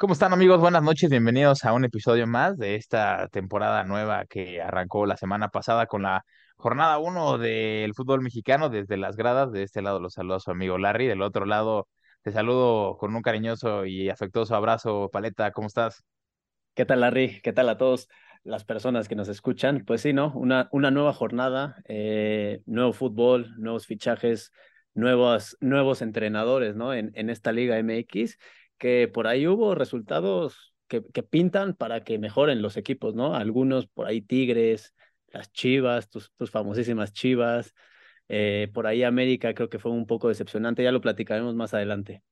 ¿Cómo 0.00 0.14
están 0.14 0.32
amigos? 0.32 0.60
Buenas 0.60 0.82
noches, 0.82 1.10
bienvenidos 1.10 1.66
a 1.66 1.74
un 1.74 1.84
episodio 1.84 2.26
más 2.26 2.56
de 2.56 2.74
esta 2.76 3.28
temporada 3.28 3.84
nueva 3.84 4.24
que 4.24 4.62
arrancó 4.62 5.04
la 5.04 5.18
semana 5.18 5.50
pasada 5.50 5.84
con 5.84 6.04
la 6.04 6.24
jornada 6.56 6.96
uno 6.96 7.36
del 7.36 7.92
fútbol 7.92 8.22
mexicano 8.22 8.70
desde 8.70 8.96
las 8.96 9.16
gradas. 9.16 9.52
De 9.52 9.62
este 9.62 9.82
lado 9.82 10.00
los 10.00 10.14
saluda 10.14 10.40
su 10.40 10.50
amigo 10.50 10.78
Larry, 10.78 11.06
del 11.06 11.20
otro 11.20 11.44
lado 11.44 11.86
te 12.22 12.32
saludo 12.32 12.96
con 12.96 13.14
un 13.14 13.20
cariñoso 13.20 13.84
y 13.84 14.08
afectuoso 14.08 14.56
abrazo. 14.56 15.10
Paleta, 15.12 15.50
¿cómo 15.50 15.66
estás? 15.66 16.02
¿Qué 16.72 16.86
tal, 16.86 17.00
Larry? 17.00 17.42
¿Qué 17.42 17.52
tal 17.52 17.68
a 17.68 17.76
todos 17.76 18.08
las 18.42 18.64
personas 18.64 19.06
que 19.06 19.16
nos 19.16 19.28
escuchan? 19.28 19.84
Pues 19.86 20.00
sí, 20.00 20.14
¿no? 20.14 20.32
Una, 20.34 20.70
una 20.72 20.90
nueva 20.90 21.12
jornada, 21.12 21.76
eh, 21.84 22.62
nuevo 22.64 22.94
fútbol, 22.94 23.54
nuevos 23.58 23.84
fichajes, 23.84 24.50
nuevos, 24.94 25.58
nuevos 25.60 26.00
entrenadores, 26.00 26.74
¿no? 26.74 26.94
En, 26.94 27.10
en 27.12 27.28
esta 27.28 27.52
Liga 27.52 27.76
MX 27.76 28.38
que 28.80 29.08
por 29.08 29.28
ahí 29.28 29.46
hubo 29.46 29.76
resultados 29.76 30.74
que, 30.88 31.04
que, 31.12 31.22
pintan 31.22 31.74
para 31.74 32.02
que 32.02 32.18
mejoren 32.18 32.62
los 32.62 32.76
equipos, 32.76 33.14
¿no? 33.14 33.36
Algunos 33.36 33.86
por 33.86 34.06
ahí 34.08 34.22
Tigres, 34.22 34.94
las 35.28 35.52
Chivas, 35.52 36.08
tus, 36.08 36.32
tus 36.36 36.50
famosísimas 36.50 37.12
Chivas. 37.12 37.74
Eh, 38.28 38.70
por 38.72 38.86
ahí 38.86 39.02
América 39.02 39.54
creo 39.54 39.68
que 39.68 39.78
fue 39.78 39.92
un 39.92 40.06
poco 40.06 40.28
decepcionante, 40.28 40.82
ya 40.82 40.92
lo 40.92 41.00
platicaremos 41.00 41.54
más 41.54 41.74
adelante. 41.74 42.22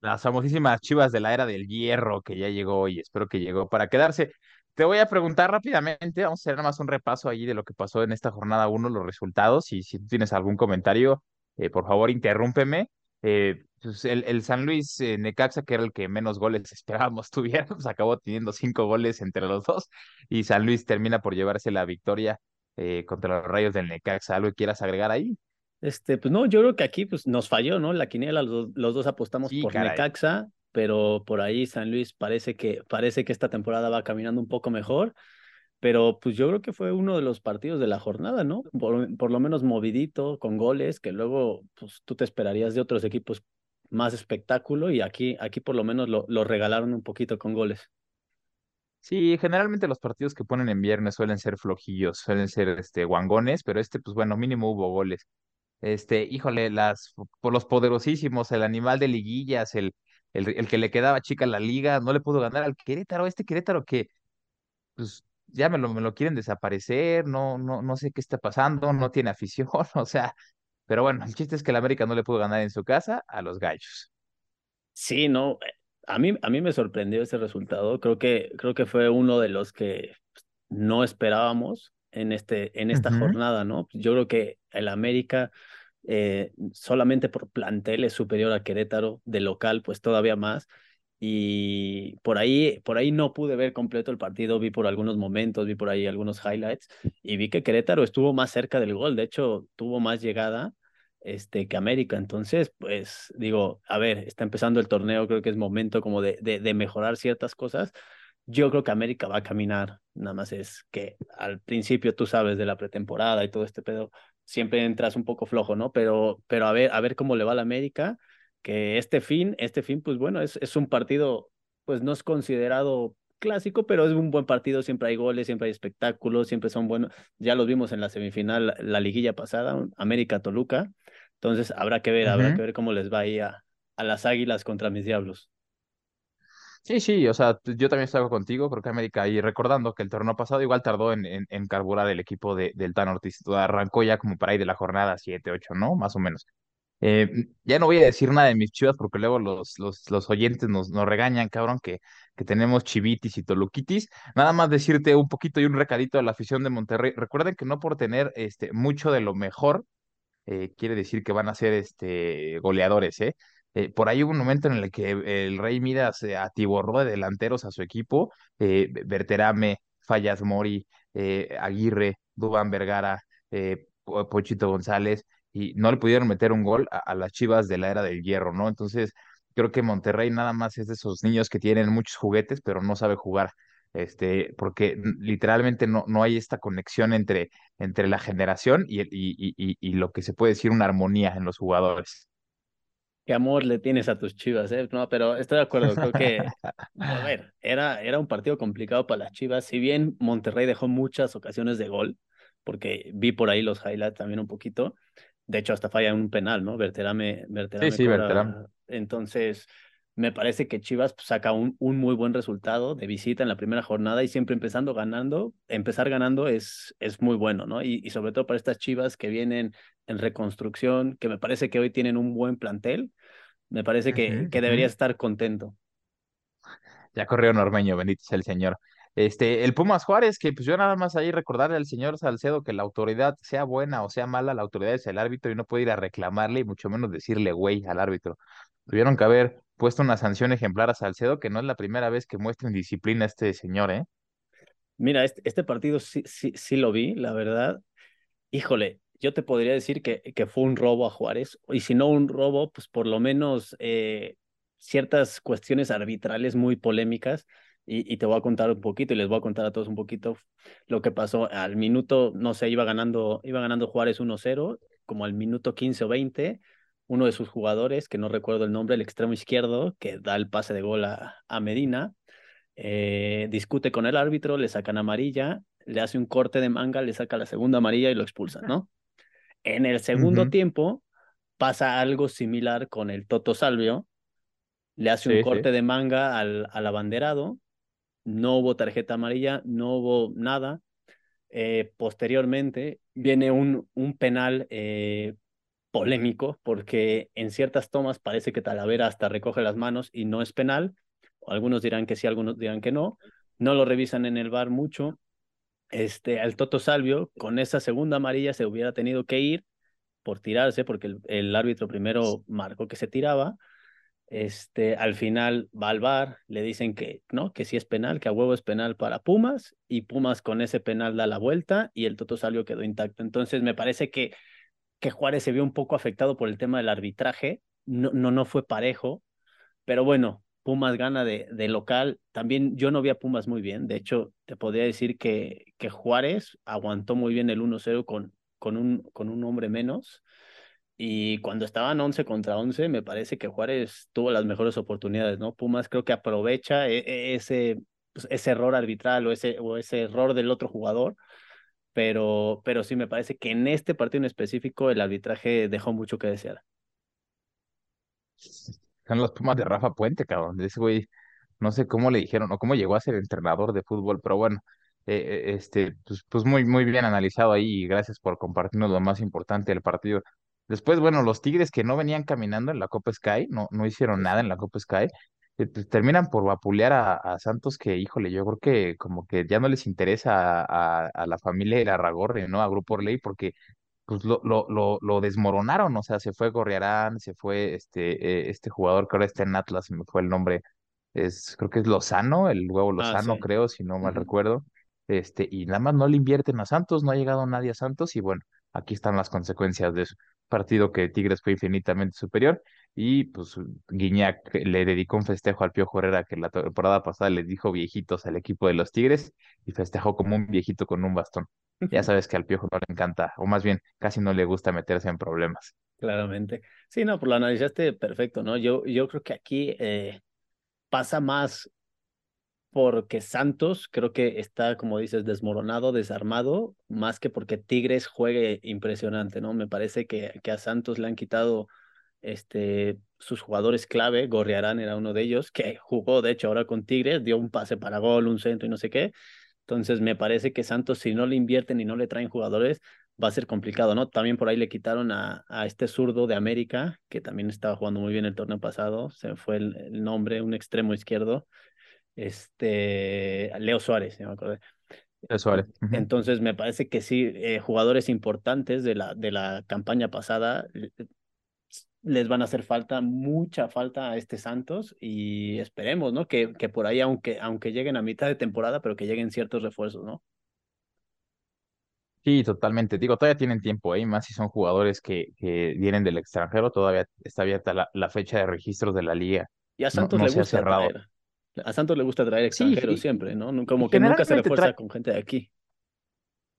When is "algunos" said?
94.88-95.16, 96.08-96.44, 301.46-301.82, 302.26-302.58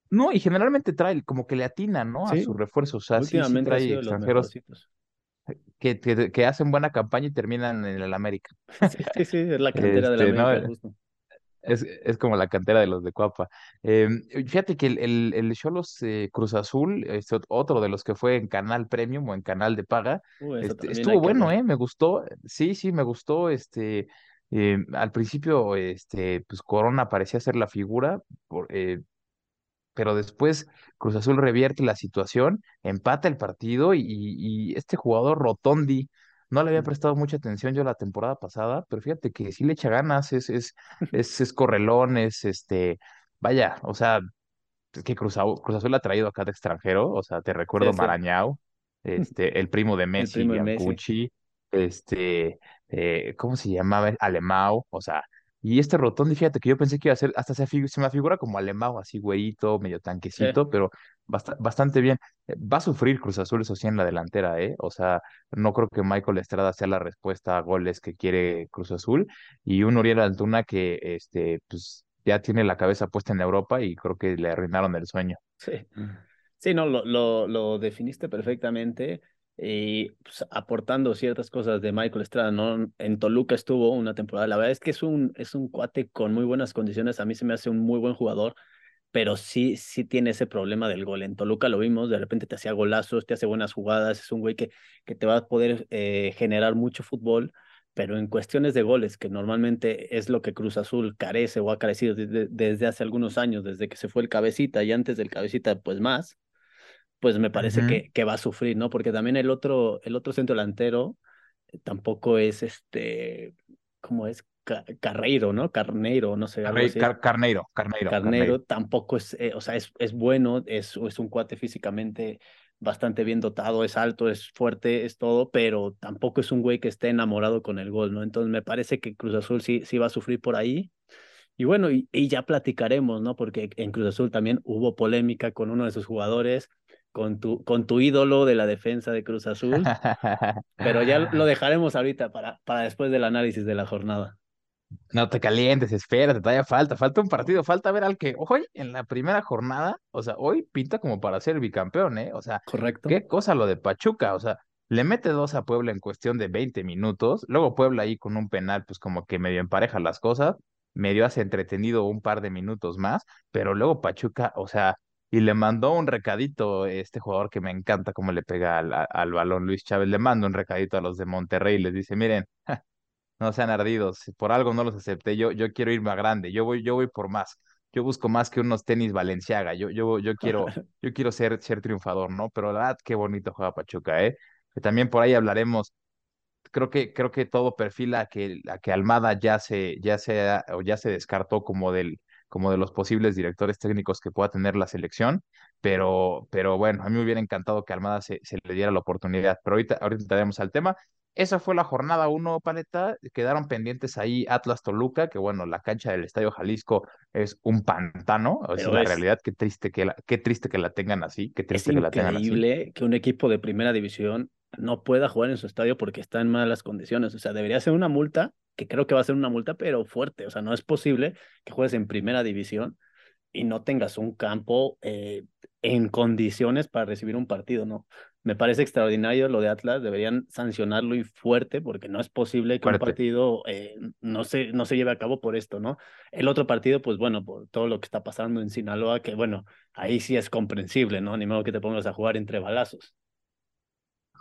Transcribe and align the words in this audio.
No, 0.10 0.32
y 0.32 0.40
generalmente 0.40 0.94
trae, 0.94 1.24
como 1.24 1.48
que 1.48 1.56
le 1.56 1.64
atina, 1.64 2.06
¿no? 2.06 2.28
A 2.28 2.38
sus 2.38 2.56
refuerzos. 2.56 3.04
O 3.04 3.06
sea, 3.06 3.24
sí, 3.24 3.40
trae 3.64 3.94
extranjeros 3.94 4.52
que, 5.80 6.00
que, 6.00 6.32
que, 6.32 6.46
hacen 6.46 6.72
buena 6.72 6.92
campaña 6.92 7.28
y 7.28 7.32
terminan 7.32 7.86
en 7.86 8.02
el 8.02 8.14
América. 8.14 8.56
Sí, 9.16 9.26
sí, 9.26 9.38
es 9.38 9.60
la 9.60 9.72
cantera 9.72 10.10
de 10.12 10.18
la 10.18 10.24
este, 10.24 10.40
América, 10.40 10.68
justo. 10.68 10.96
Es, 11.64 11.84
es, 11.84 12.18
como 12.18 12.36
la 12.36 12.48
cantera 12.48 12.82
de 12.82 12.88
los 12.88 13.04
de 13.04 13.14
Cuapa. 13.14 13.50
Em, 13.82 14.22
fíjate 14.30 14.76
que 14.76 14.86
el, 14.86 14.98
el, 15.00 15.34
el 15.34 15.54
Cholos 15.54 15.98
eh, 16.02 16.30
Cruz 16.32 16.54
Azul, 16.54 17.06
es 17.08 17.28
otro 17.48 17.80
de 17.80 17.88
los 17.88 18.04
que 18.04 18.16
fue 18.16 18.36
en 18.36 18.48
canal 18.48 18.88
premium 18.88 19.28
o 19.30 19.34
en 19.34 19.42
canal 19.42 19.76
de 19.78 19.86
paga, 19.86 20.22
este, 20.62 20.92
estuvo 20.92 21.22
bueno, 21.22 21.52
¿eh? 21.52 21.64
Me 21.64 21.76
gustó. 21.76 22.26
Sí, 22.46 22.76
sí, 22.76 22.92
me 22.92 23.04
gustó. 23.04 23.50
Este, 23.50 24.08
eh, 24.56 24.78
al 24.94 25.12
principio, 25.12 25.76
este, 25.76 26.42
pues 26.48 26.62
Corona 26.62 27.10
parecía 27.10 27.40
ser 27.40 27.56
la 27.56 27.68
figura, 27.68 28.22
eh, 28.70 29.00
pero 29.96 30.14
después 30.14 30.68
Cruz 31.00 31.16
Azul 31.16 31.38
revierte 31.38 31.84
la 31.84 31.96
situación, 31.96 32.64
empata 32.84 33.28
el 33.28 33.38
partido 33.38 33.96
y, 33.96 34.74
este 34.76 34.96
jugador 34.96 35.40
Rotondi, 35.40 36.08
no 36.52 36.62
le 36.62 36.70
había 36.70 36.84
prestado 36.84 37.16
mucha 37.16 37.38
atención 37.38 37.74
yo 37.74 37.84
la 37.84 37.96
temporada 37.96 38.36
pasada, 38.36 38.86
pero 38.90 39.02
fíjate 39.02 39.32
que 39.32 39.52
sí 39.52 39.64
le 39.64 39.74
echa 39.74 39.90
ganas, 39.90 40.34
es, 40.34 40.52
es, 40.52 40.76
es, 41.12 41.42
es 41.42 41.52
correlón, 41.52 42.18
es 42.18 42.46
este, 42.46 43.00
vaya, 43.40 43.78
o 43.82 43.96
sea, 43.96 44.20
es 44.94 45.04
que 45.04 45.16
Cruz, 45.16 45.36
Cruz 45.64 45.78
Azul 45.78 45.96
ha 45.96 46.00
traído 46.00 46.28
acá 46.28 46.46
de 46.46 46.52
extranjero, 46.52 47.10
o 47.10 47.24
sea, 47.24 47.42
te 47.42 47.54
recuerdo 47.54 47.92
Marañao, 47.94 48.60
este, 49.04 49.60
el 49.60 49.70
primo 49.70 49.98
de 49.98 50.06
Messi, 50.06 50.42
y 50.44 51.32
este, 51.74 52.60
eh, 52.94 53.36
¿cómo 53.38 53.56
se 53.58 53.70
llamaba? 53.72 54.12
Alemao, 54.20 54.86
o 54.90 55.02
sea, 55.02 55.24
Y 55.62 55.80
este 55.80 55.98
Rotondi, 55.98 56.36
fíjate 56.36 56.60
que 56.60 56.70
yo 56.70 56.78
pensé 56.78 57.00
que 57.00 57.08
iba 57.10 57.14
a 57.14 57.16
ser, 57.16 57.32
hasta 57.36 57.54
se, 57.54 57.66
se 57.88 58.02
me 58.02 58.10
figura 58.10 58.38
como 58.38 58.58
alemán, 58.58 58.94
así 59.00 59.20
güeyito, 59.20 59.80
medio 59.80 60.00
Sí, 60.28 60.46
tanquecito, 60.48 60.70
pero 60.70 60.92
bastante 61.60 62.02
bien. 62.02 62.18
Eh, 62.48 62.56
Va 62.58 62.78
a 62.78 62.82
sufrir 62.82 63.20
Cruz 63.20 63.40
Azul, 63.40 63.62
eso 63.62 63.76
sí, 63.76 63.88
en 63.88 63.96
la 63.98 64.06
delantera, 64.06 64.60
¿eh? 64.62 64.76
O 64.80 64.92
sea, 64.92 65.22
no 65.52 65.74
creo 65.74 65.88
que 65.90 66.04
Michael 66.04 66.38
Estrada 66.40 66.74
sea 66.74 66.88
la 66.88 67.00
respuesta 67.00 67.58
a 67.58 67.62
goles 67.62 68.00
que 68.02 68.16
quiere 68.16 68.68
Cruz 68.72 68.92
Azul. 68.92 69.28
Y 69.64 69.84
un 69.84 69.98
Uriel 69.98 70.20
Antuna 70.20 70.64
que, 70.64 71.00
este, 71.02 71.60
pues, 71.68 72.06
ya 72.26 72.42
tiene 72.42 72.64
la 72.64 72.78
cabeza 72.78 73.08
puesta 73.08 73.34
en 73.34 73.42
Europa 73.42 73.82
y 73.82 73.96
creo 73.96 74.16
que 74.18 74.36
le 74.38 74.50
arruinaron 74.52 74.96
el 74.96 75.08
sueño. 75.08 75.38
sí. 75.58 75.72
Sí, 76.58 76.74
no, 76.74 76.86
lo, 76.88 77.04
lo, 77.06 77.48
lo 77.48 77.78
definiste 77.80 78.30
perfectamente 78.30 79.22
y 79.58 80.10
pues, 80.24 80.46
aportando 80.52 81.14
ciertas 81.16 81.50
cosas 81.50 81.82
de 81.82 81.92
Michael 81.92 82.22
Estrada, 82.24 82.52
¿no? 82.52 82.92
En 82.98 83.20
Toluca 83.20 83.56
estuvo 83.56 83.92
una 83.92 84.16
temporada, 84.16 84.48
la 84.48 84.58
verdad 84.58 84.72
es 84.72 84.80
que 84.80 84.92
es 84.92 85.04
un, 85.04 85.32
es 85.36 85.56
un 85.56 85.70
cuate 85.70 86.10
con 86.10 86.34
muy 86.34 86.46
buenas 86.46 86.74
condiciones, 86.74 87.20
a 87.20 87.26
mí 87.26 87.36
se 87.36 87.46
me 87.46 87.54
hace 87.54 87.70
un 87.70 87.80
muy 87.80 88.00
buen 88.00 88.16
jugador, 88.16 88.56
pero 89.12 89.38
sí, 89.38 89.78
sí 89.78 90.06
tiene 90.06 90.32
ese 90.32 90.48
problema 90.48 90.90
del 90.90 91.06
gol. 91.06 91.22
En 91.24 91.36
Toluca 91.36 91.70
lo 91.70 91.78
vimos, 91.80 92.10
de 92.10 92.18
repente 92.18 92.48
te 92.48 92.56
hacía 92.56 92.72
golazos, 92.74 93.26
te 93.26 93.36
hace 93.36 93.46
buenas 93.46 93.74
jugadas, 93.74 94.20
es 94.20 94.32
un 94.32 94.42
güey 94.42 94.56
que, 94.56 94.72
que 95.06 95.16
te 95.16 95.28
va 95.28 95.38
a 95.38 95.48
poder 95.48 95.88
eh, 95.92 96.34
generar 96.36 96.76
mucho 96.76 97.04
fútbol, 97.04 97.52
pero 97.94 98.18
en 98.18 98.28
cuestiones 98.28 98.74
de 98.74 98.82
goles, 98.82 99.18
que 99.18 99.30
normalmente 99.30 100.18
es 100.18 100.30
lo 100.30 100.42
que 100.42 100.54
Cruz 100.54 100.78
Azul 100.78 101.16
carece 101.16 101.60
o 101.60 101.70
ha 101.72 101.78
carecido 101.78 102.16
desde, 102.16 102.48
desde 102.50 102.88
hace 102.88 103.04
algunos 103.04 103.38
años, 103.38 103.64
desde 103.64 103.88
que 103.88 103.98
se 103.98 104.10
fue 104.10 104.24
el 104.24 104.30
cabecita 104.30 104.84
y 104.84 104.92
antes 104.92 105.16
del 105.18 105.30
cabecita, 105.30 105.80
pues 105.80 106.00
más 106.00 106.38
pues 107.24 107.40
me 107.40 107.52
parece 107.52 107.82
Ujú. 107.82 107.88
que, 107.88 108.12
que 108.14 108.26
va 108.26 108.36
a 108.36 108.40
sufrir, 108.40 108.78
¿no? 108.78 108.92
Porque 108.92 109.14
también 109.14 109.38
el 109.38 109.50
otro, 109.52 110.02
el 110.04 110.16
otro 110.18 110.34
centro 110.34 110.56
delantero 110.56 111.18
eh, 111.70 111.80
tampoco 111.80 112.38
es 112.40 112.64
este, 112.64 113.56
¿cómo 114.02 114.28
es? 114.28 114.46
Ca- 114.66 114.86
Carreiro, 115.02 115.54
¿no? 115.54 115.72
Carneiro, 115.72 116.38
no 116.38 116.48
sé, 116.50 116.66
algo 116.68 116.86
Carre- 116.86 116.88
así. 116.88 117.02
Car- 117.02 117.20
Carneiro, 117.22 117.64
Carneiro, 117.74 118.16
Carneiro. 118.22 118.56
Carnero 118.56 118.62
tampoco 118.62 119.18
es, 119.18 119.36
eh, 119.40 119.54
o 119.56 119.62
sea, 119.62 119.76
es, 119.76 119.92
es 120.00 120.14
bueno, 120.14 120.64
es, 120.68 120.98
es 120.98 121.20
un 121.20 121.30
cuate 121.30 121.56
físicamente 121.58 122.40
bastante 122.80 123.24
bien 123.24 123.40
dotado, 123.42 123.84
es 123.86 123.98
alto, 123.98 124.30
es 124.30 124.52
fuerte, 124.52 125.06
es 125.06 125.18
todo, 125.18 125.52
pero 125.52 125.96
tampoco 126.00 126.42
es 126.42 126.52
un 126.52 126.62
güey 126.62 126.80
que 126.80 126.90
esté 126.90 127.10
enamorado 127.10 127.62
con 127.64 127.80
el 127.80 127.92
gol, 127.92 128.14
¿no? 128.14 128.24
Entonces 128.24 128.52
me 128.52 128.62
parece 128.62 129.00
que 129.00 129.16
Cruz 129.16 129.36
Azul 129.36 129.62
sí, 129.62 129.84
sí 129.86 129.98
va 129.98 130.08
a 130.08 130.10
sufrir 130.10 130.42
por 130.42 130.56
ahí. 130.58 130.92
Y 131.58 131.66
bueno, 131.66 131.92
y, 131.92 132.10
y 132.12 132.28
ya 132.30 132.44
platicaremos, 132.46 133.22
¿no? 133.22 133.36
Porque 133.36 133.70
en 133.78 133.92
Cruz 133.92 134.08
Azul 134.08 134.32
también 134.32 134.60
hubo 134.64 134.96
polémica 134.96 135.52
con 135.52 135.70
uno 135.72 135.86
de 135.86 135.92
sus 135.92 136.06
jugadores, 136.06 136.70
con 137.14 137.40
tu, 137.40 137.64
con 137.64 137.86
tu 137.88 138.02
ídolo 138.02 138.44
de 138.44 138.56
la 138.56 138.66
defensa 138.66 139.12
de 139.12 139.24
Cruz 139.24 139.48
Azul, 139.48 139.84
pero 140.76 141.04
ya 141.04 141.20
lo 141.20 141.46
dejaremos 141.46 141.96
ahorita 141.96 142.32
para, 142.32 142.60
para 142.66 142.82
después 142.82 143.12
del 143.12 143.24
análisis 143.24 143.66
de 143.66 143.76
la 143.76 143.86
jornada. 143.86 144.38
No 145.12 145.30
te 145.30 145.40
calientes, 145.40 145.92
espérate, 145.92 146.42
todavía 146.42 146.66
falta, 146.66 146.98
falta 146.98 147.22
un 147.22 147.30
partido, 147.30 147.64
falta 147.64 147.92
ver 147.92 148.04
al 148.04 148.18
que 148.18 148.36
hoy 148.38 148.66
en 148.74 148.92
la 148.92 149.04
primera 149.04 149.42
jornada, 149.42 149.98
o 150.12 150.22
sea, 150.22 150.36
hoy 150.38 150.68
pinta 150.72 151.00
como 151.00 151.22
para 151.22 151.40
ser 151.40 151.60
bicampeón, 151.60 152.18
¿eh? 152.18 152.32
O 152.34 152.42
sea, 152.42 152.62
¿Correcto? 152.66 153.10
qué 153.10 153.26
cosa 153.26 153.56
lo 153.56 153.66
de 153.66 153.78
Pachuca, 153.78 154.36
o 154.36 154.40
sea, 154.40 154.58
le 154.90 155.04
mete 155.04 155.30
dos 155.30 155.56
a 155.56 155.64
Puebla 155.64 155.92
en 155.92 156.00
cuestión 156.00 156.38
de 156.38 156.48
20 156.48 156.84
minutos, 156.84 157.46
luego 157.48 157.76
Puebla 157.76 158.04
ahí 158.04 158.18
con 158.18 158.38
un 158.38 158.50
penal, 158.50 158.86
pues 158.86 159.00
como 159.00 159.26
que 159.26 159.40
medio 159.40 159.60
empareja 159.60 160.00
las 160.00 160.20
cosas, 160.20 160.56
medio 160.94 161.26
hace 161.26 161.42
entretenido 161.42 162.04
un 162.04 162.22
par 162.22 162.42
de 162.42 162.50
minutos 162.50 162.98
más, 162.98 163.24
pero 163.52 163.74
luego 163.74 164.02
Pachuca, 164.02 164.52
o 164.56 164.68
sea, 164.68 164.98
y 165.34 165.40
le 165.42 165.54
mandó 165.56 165.94
un 165.94 166.06
recadito 166.08 166.86
este 166.86 167.20
jugador 167.20 167.50
que 167.50 167.60
me 167.62 167.72
encanta 167.72 168.14
cómo 168.14 168.32
le 168.32 168.44
pega 168.44 168.78
al, 168.80 168.94
al 169.10 169.32
balón, 169.34 169.66
Luis 169.66 169.84
Chávez, 169.84 170.08
le 170.08 170.20
manda 170.20 170.46
un 170.48 170.54
recadito 170.54 170.98
a 170.98 171.02
los 171.02 171.18
de 171.18 171.26
Monterrey, 171.26 171.80
les 171.80 171.94
dice, 171.94 172.16
miren. 172.16 172.46
No 173.40 173.52
sean 173.54 173.70
ardidos, 173.70 174.20
por 174.38 174.52
algo 174.52 174.74
no 174.74 174.84
los 174.84 174.96
acepté. 174.96 175.36
Yo, 175.38 175.52
yo 175.52 175.74
quiero 175.74 175.92
irme 175.92 176.12
a 176.12 176.16
grande, 176.16 176.52
yo 176.52 176.66
voy, 176.66 176.84
yo 176.84 176.96
voy 176.96 177.08
por 177.08 177.30
más. 177.30 177.60
Yo 177.92 178.04
busco 178.04 178.30
más 178.30 178.50
que 178.50 178.62
unos 178.62 178.86
tenis 178.86 179.12
Balenciaga. 179.14 179.74
Yo, 179.74 179.90
yo, 179.90 180.20
yo 180.20 180.36
quiero, 180.36 180.66
yo 181.02 181.14
quiero 181.14 181.32
ser, 181.32 181.62
ser 181.62 181.82
triunfador, 181.82 182.32
¿no? 182.32 182.50
Pero 182.50 182.72
la 182.72 182.80
verdad, 182.80 182.98
qué 183.04 183.16
bonito 183.16 183.54
juega 183.54 183.74
Pachuca, 183.74 184.24
¿eh? 184.26 184.38
Que 184.74 184.82
también 184.82 185.10
por 185.10 185.22
ahí 185.24 185.34
hablaremos. 185.34 185.94
Creo 186.72 186.90
que, 186.90 187.14
creo 187.14 187.32
que 187.32 187.46
todo 187.46 187.76
perfila 187.76 188.22
a 188.22 188.26
que, 188.28 188.62
a 188.70 188.80
que 188.80 188.92
Almada 188.94 189.40
ya 189.40 189.60
se, 189.60 189.98
ya 190.02 190.18
se, 190.20 190.62
o 190.74 190.82
ya 190.82 190.98
se 190.98 191.12
descartó 191.12 191.64
como 191.64 191.92
del, 191.92 192.20
como 192.54 192.70
de 192.70 192.78
los 192.78 192.92
posibles 192.92 193.36
directores 193.36 193.80
técnicos 193.80 194.20
que 194.20 194.30
pueda 194.30 194.52
tener 194.52 194.76
la 194.76 194.86
selección. 194.86 195.42
Pero, 195.82 196.48
pero 196.52 196.78
bueno, 196.78 197.02
a 197.02 197.10
mí 197.10 197.16
me 197.18 197.24
hubiera 197.24 197.40
encantado 197.40 197.84
que 197.84 197.94
Almada 197.94 198.22
se, 198.22 198.42
se 198.44 198.60
le 198.64 198.76
diera 198.76 198.92
la 198.92 199.00
oportunidad. 199.00 199.58
Pero 199.64 199.74
ahorita, 199.74 199.96
ahorita 199.96 200.22
entraremos 200.22 200.60
al 200.60 200.70
tema. 200.70 200.96
Esa 201.34 201.58
fue 201.58 201.74
la 201.74 201.84
jornada 201.84 202.28
uno, 202.28 202.60
Paleta. 202.60 203.18
Quedaron 203.34 203.68
pendientes 203.68 204.20
ahí 204.20 204.46
Atlas 204.48 204.84
Toluca, 204.84 205.30
que 205.30 205.40
bueno, 205.40 205.66
la 205.66 205.80
cancha 205.80 206.12
del 206.12 206.26
Estadio 206.26 206.52
Jalisco 206.52 207.08
es 207.34 207.58
un 207.64 207.82
pantano. 207.82 208.60
Es 208.78 208.86
la 208.86 209.02
es, 209.02 209.08
realidad. 209.08 209.40
Qué 209.44 209.52
triste 209.52 209.90
que 209.90 210.06
la, 210.06 210.16
qué 210.28 210.38
triste 210.38 210.70
que 210.70 210.78
la 210.78 210.92
tengan 210.92 211.24
así, 211.24 211.52
qué 211.56 211.64
es 211.64 211.68
triste 211.68 211.92
que 211.92 212.02
la 212.02 212.12
tengan 212.12 212.36
así. 212.36 212.46
increíble 212.46 212.92
que 212.94 213.04
un 213.04 213.16
equipo 213.16 213.50
de 213.50 213.58
primera 213.58 213.94
división 213.94 214.52
no 214.78 215.02
pueda 215.02 215.28
jugar 215.28 215.50
en 215.50 215.58
su 215.58 215.66
estadio 215.66 215.98
porque 215.98 216.22
está 216.22 216.40
en 216.40 216.50
malas 216.50 216.84
condiciones. 216.84 217.34
O 217.34 217.40
sea, 217.40 217.52
debería 217.52 217.80
ser 217.80 217.94
una 217.94 218.10
multa, 218.10 218.54
que 218.76 218.88
creo 218.88 219.08
que 219.08 219.16
va 219.16 219.22
a 219.22 219.24
ser 219.24 219.36
una 219.36 219.50
multa, 219.50 219.76
pero 219.76 220.06
fuerte. 220.06 220.46
O 220.46 220.50
sea, 220.50 220.62
no 220.62 220.74
es 220.74 220.82
posible 220.82 221.36
que 221.64 221.74
juegues 221.74 221.94
en 221.94 222.08
primera 222.08 222.44
división 222.44 222.98
y 223.52 223.64
no 223.66 223.84
tengas 223.84 224.18
un 224.18 224.34
campo 224.36 224.98
eh, 225.02 225.44
en 225.82 226.10
condiciones 226.10 226.88
para 226.88 227.06
recibir 227.06 227.36
un 227.36 227.48
partido, 227.48 227.86
¿no? 227.86 228.08
Me 228.42 228.56
parece 228.56 228.82
extraordinario 228.82 229.48
lo 229.48 229.62
de 229.62 229.70
Atlas, 229.70 230.04
deberían 230.04 230.48
sancionarlo 230.50 231.16
y 231.16 231.24
fuerte 231.24 231.82
porque 231.82 232.10
no 232.10 232.20
es 232.20 232.28
posible 232.28 232.80
que 232.80 232.90
un 232.90 233.00
partido 233.00 233.64
eh, 233.68 233.96
no, 234.20 234.44
se, 234.44 234.74
no 234.74 234.86
se 234.86 234.98
lleve 234.98 235.12
a 235.12 235.18
cabo 235.18 235.40
por 235.40 235.56
esto, 235.56 235.80
¿no? 235.80 235.98
El 236.32 236.50
otro 236.50 236.68
partido, 236.68 237.02
pues 237.02 237.18
bueno, 237.18 237.46
por 237.46 237.68
todo 237.70 237.88
lo 237.88 238.02
que 238.02 238.06
está 238.06 238.22
pasando 238.24 238.62
en 238.62 238.70
Sinaloa, 238.70 239.22
que 239.22 239.36
bueno, 239.36 239.66
ahí 239.94 240.20
sí 240.20 240.36
es 240.36 240.50
comprensible, 240.50 241.22
¿no? 241.22 241.38
Ni 241.38 241.46
modo 241.46 241.64
que 241.64 241.72
te 241.72 241.80
pongas 241.80 242.06
a 242.06 242.14
jugar 242.14 242.36
entre 242.36 242.60
balazos. 242.60 243.16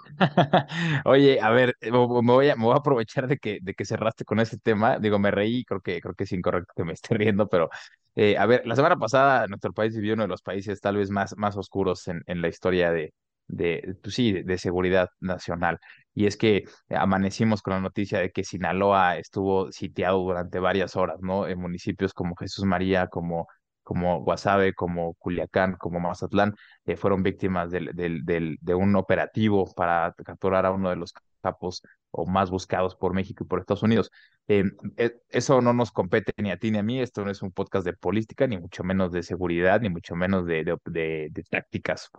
Oye, 1.04 1.40
a 1.40 1.50
ver, 1.50 1.76
eh, 1.80 1.90
me 1.90 1.98
voy 2.06 2.48
a, 2.48 2.54
aprovechar 2.74 3.28
de 3.28 3.38
que, 3.38 3.58
de 3.62 3.74
que 3.74 3.84
cerraste 3.84 4.24
con 4.24 4.40
ese 4.40 4.58
tema. 4.58 4.98
Digo, 4.98 5.18
me 5.18 5.30
reí, 5.30 5.64
creo 5.64 5.80
que, 5.80 6.00
creo 6.00 6.14
que 6.14 6.24
es 6.24 6.32
incorrecto 6.32 6.72
que 6.76 6.84
me 6.84 6.92
esté 6.92 7.14
riendo, 7.16 7.48
pero 7.48 7.70
eh, 8.14 8.36
a 8.36 8.46
ver, 8.46 8.66
la 8.66 8.76
semana 8.76 8.96
pasada 8.96 9.46
nuestro 9.48 9.72
país 9.72 9.94
vivió 9.94 10.14
uno 10.14 10.24
de 10.24 10.28
los 10.28 10.42
países 10.42 10.80
tal 10.80 10.96
vez 10.96 11.10
más, 11.10 11.36
más 11.36 11.56
oscuros 11.56 12.06
en, 12.08 12.22
en 12.26 12.42
la 12.42 12.48
historia 12.48 12.90
de, 12.92 13.14
de, 13.48 13.96
pues 14.02 14.14
sí, 14.14 14.32
de 14.32 14.58
seguridad 14.58 15.08
nacional. 15.20 15.78
Y 16.14 16.26
es 16.26 16.36
que 16.36 16.64
amanecimos 16.90 17.62
con 17.62 17.74
la 17.74 17.80
noticia 17.80 18.18
de 18.18 18.30
que 18.30 18.44
Sinaloa 18.44 19.16
estuvo 19.18 19.72
sitiado 19.72 20.18
durante 20.18 20.58
varias 20.58 20.96
horas, 20.96 21.18
¿no? 21.20 21.46
En 21.48 21.58
municipios 21.58 22.12
como 22.12 22.36
Jesús 22.36 22.64
María, 22.64 23.06
como, 23.08 23.48
como 23.92 24.22
Guasave, 24.22 24.72
como 24.72 25.12
Culiacán, 25.16 25.74
como 25.76 26.00
Mazatlán 26.00 26.54
eh, 26.86 26.96
fueron 26.96 27.22
víctimas 27.22 27.70
del, 27.70 27.90
de 27.94 28.74
un 28.74 28.96
operativo 28.96 29.70
para 29.74 30.14
capturar 30.24 30.64
a 30.64 30.70
uno 30.70 30.88
de 30.88 30.96
los 30.96 31.12
capos 31.42 31.82
o 32.10 32.24
más 32.24 32.50
buscados 32.50 32.96
por 32.96 33.12
México 33.12 33.44
y 33.44 33.46
por 33.46 33.60
Estados 33.60 33.82
Unidos. 33.82 34.10
Eh, 34.48 34.64
eh, 34.96 35.12
eso 35.28 35.60
no 35.60 35.74
nos 35.74 35.92
compete 35.92 36.32
ni 36.38 36.50
a 36.50 36.56
ti 36.56 36.70
ni 36.70 36.78
a 36.78 36.82
mí, 36.82 37.02
esto 37.02 37.22
no 37.22 37.30
es 37.30 37.42
un 37.42 37.52
podcast 37.52 37.84
de 37.84 37.92
política, 37.92 38.46
ni 38.46 38.56
mucho 38.56 38.82
menos 38.82 39.12
de 39.12 39.22
seguridad, 39.22 39.82
ni 39.82 39.90
mucho 39.90 40.16
menos 40.16 40.46
de 40.46 40.64
tácticas 41.50 42.10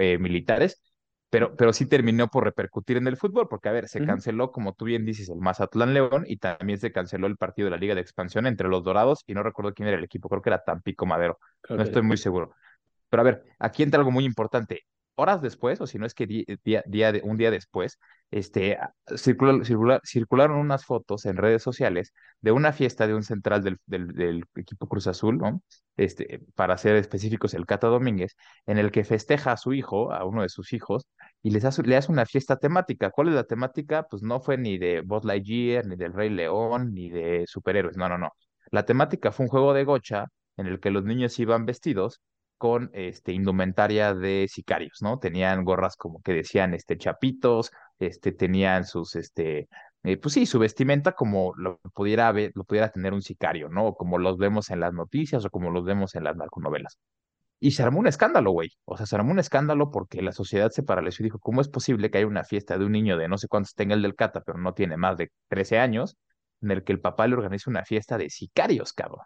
eh, 0.00 0.18
militares, 0.18 0.82
pero, 1.30 1.56
pero 1.56 1.72
sí 1.72 1.86
terminó 1.86 2.28
por 2.28 2.44
repercutir 2.44 2.96
en 2.96 3.06
el 3.08 3.16
fútbol, 3.16 3.48
porque 3.48 3.68
a 3.68 3.72
ver, 3.72 3.88
se 3.88 4.04
canceló, 4.04 4.52
como 4.52 4.74
tú 4.74 4.84
bien 4.84 5.04
dices, 5.04 5.28
el 5.28 5.38
Mazatlán 5.38 5.92
León 5.92 6.24
y 6.26 6.36
también 6.36 6.78
se 6.78 6.92
canceló 6.92 7.26
el 7.26 7.36
partido 7.36 7.66
de 7.66 7.70
la 7.72 7.76
Liga 7.76 7.94
de 7.94 8.00
Expansión 8.00 8.46
entre 8.46 8.68
los 8.68 8.84
Dorados 8.84 9.24
y 9.26 9.34
no 9.34 9.42
recuerdo 9.42 9.74
quién 9.74 9.88
era 9.88 9.98
el 9.98 10.04
equipo, 10.04 10.28
creo 10.28 10.42
que 10.42 10.50
era 10.50 10.62
Tampico 10.62 11.04
Madero, 11.04 11.38
no 11.68 11.82
estoy 11.82 12.02
muy 12.02 12.16
seguro. 12.16 12.54
Pero 13.08 13.20
a 13.20 13.24
ver, 13.24 13.44
aquí 13.58 13.82
entra 13.82 13.98
algo 13.98 14.10
muy 14.10 14.24
importante. 14.24 14.86
Horas 15.16 15.40
después, 15.42 15.80
o 15.80 15.86
si 15.86 15.98
no 15.98 16.06
es 16.06 16.14
que 16.14 16.26
día, 16.26 16.82
día 16.86 17.12
un 17.24 17.36
día 17.38 17.50
después, 17.50 17.98
este, 18.30 18.78
circula, 19.16 19.64
circula, 19.64 20.00
circularon 20.04 20.58
unas 20.58 20.84
fotos 20.84 21.24
en 21.26 21.36
redes 21.36 21.62
sociales 21.62 22.12
de 22.40 22.52
una 22.52 22.72
fiesta 22.72 23.06
de 23.06 23.14
un 23.14 23.22
central 23.22 23.62
del, 23.62 23.78
del, 23.86 24.08
del, 24.08 24.44
equipo 24.56 24.88
Cruz 24.88 25.06
Azul, 25.06 25.38
¿no? 25.38 25.62
Este, 25.96 26.40
para 26.54 26.76
ser 26.76 26.96
específicos, 26.96 27.54
el 27.54 27.64
Cata 27.66 27.86
Domínguez, 27.86 28.36
en 28.66 28.78
el 28.78 28.90
que 28.90 29.04
festeja 29.04 29.52
a 29.52 29.56
su 29.56 29.72
hijo, 29.72 30.12
a 30.12 30.24
uno 30.24 30.42
de 30.42 30.48
sus 30.50 30.72
hijos, 30.72 31.06
y 31.42 31.50
les 31.50 31.64
hace, 31.64 31.82
le 31.82 31.96
hace 31.96 32.12
una 32.12 32.26
fiesta 32.26 32.56
temática. 32.56 33.10
¿Cuál 33.10 33.28
es 33.28 33.34
la 33.34 33.44
temática? 33.44 34.06
Pues 34.10 34.22
no 34.22 34.40
fue 34.40 34.58
ni 34.58 34.78
de 34.78 35.00
Buzz 35.00 35.24
Lightyear, 35.24 35.86
ni 35.86 35.96
del 35.96 36.12
Rey 36.12 36.28
León, 36.30 36.92
ni 36.92 37.08
de 37.10 37.44
superhéroes, 37.46 37.96
no, 37.96 38.08
no, 38.08 38.18
no. 38.18 38.32
La 38.70 38.84
temática 38.84 39.32
fue 39.32 39.44
un 39.46 39.50
juego 39.50 39.72
de 39.72 39.84
gocha 39.84 40.26
en 40.56 40.66
el 40.66 40.80
que 40.80 40.90
los 40.90 41.04
niños 41.04 41.38
iban 41.38 41.66
vestidos 41.66 42.20
con 42.58 42.90
este, 42.94 43.32
indumentaria 43.32 44.14
de 44.14 44.46
sicarios, 44.50 44.98
¿no? 45.02 45.18
Tenían 45.18 45.64
gorras 45.64 45.96
como 45.96 46.20
que 46.22 46.32
decían 46.32 46.74
este, 46.74 46.96
chapitos, 46.98 47.70
este, 47.98 48.32
tenían 48.32 48.84
sus, 48.84 49.14
este, 49.16 49.68
eh, 50.04 50.16
pues 50.18 50.34
sí, 50.34 50.46
su 50.46 50.58
vestimenta 50.58 51.12
como 51.12 51.52
lo 51.56 51.78
pudiera, 51.94 52.30
ver, 52.32 52.52
lo 52.54 52.64
pudiera 52.64 52.90
tener 52.90 53.12
un 53.14 53.22
sicario, 53.22 53.68
¿no? 53.68 53.94
Como 53.94 54.18
los 54.18 54.38
vemos 54.38 54.70
en 54.70 54.80
las 54.80 54.92
noticias 54.92 55.44
o 55.44 55.50
como 55.50 55.70
los 55.70 55.84
vemos 55.84 56.14
en 56.14 56.24
las 56.24 56.36
narconovelas. 56.36 56.98
Y 57.58 57.72
se 57.72 57.82
armó 57.82 58.00
un 58.00 58.06
escándalo, 58.06 58.50
güey. 58.52 58.70
O 58.84 58.96
sea, 58.96 59.06
se 59.06 59.16
armó 59.16 59.32
un 59.32 59.38
escándalo 59.38 59.90
porque 59.90 60.22
la 60.22 60.32
sociedad 60.32 60.70
se 60.70 60.82
paralizó 60.82 61.22
y 61.22 61.24
dijo, 61.24 61.38
¿cómo 61.38 61.60
es 61.62 61.68
posible 61.68 62.10
que 62.10 62.18
haya 62.18 62.26
una 62.26 62.44
fiesta 62.44 62.78
de 62.78 62.84
un 62.84 62.92
niño 62.92 63.16
de 63.16 63.28
no 63.28 63.38
sé 63.38 63.48
cuántos 63.48 63.74
tenga 63.74 63.94
el 63.94 64.02
del 64.02 64.14
Cata, 64.14 64.42
pero 64.44 64.58
no 64.58 64.74
tiene 64.74 64.96
más 64.96 65.16
de 65.16 65.30
13 65.48 65.78
años? 65.78 66.16
en 66.62 66.70
el 66.70 66.84
que 66.84 66.92
el 66.92 67.00
papá 67.00 67.26
le 67.26 67.34
organiza 67.34 67.70
una 67.70 67.84
fiesta 67.84 68.18
de 68.18 68.30
sicarios, 68.30 68.92
cabrón. 68.92 69.24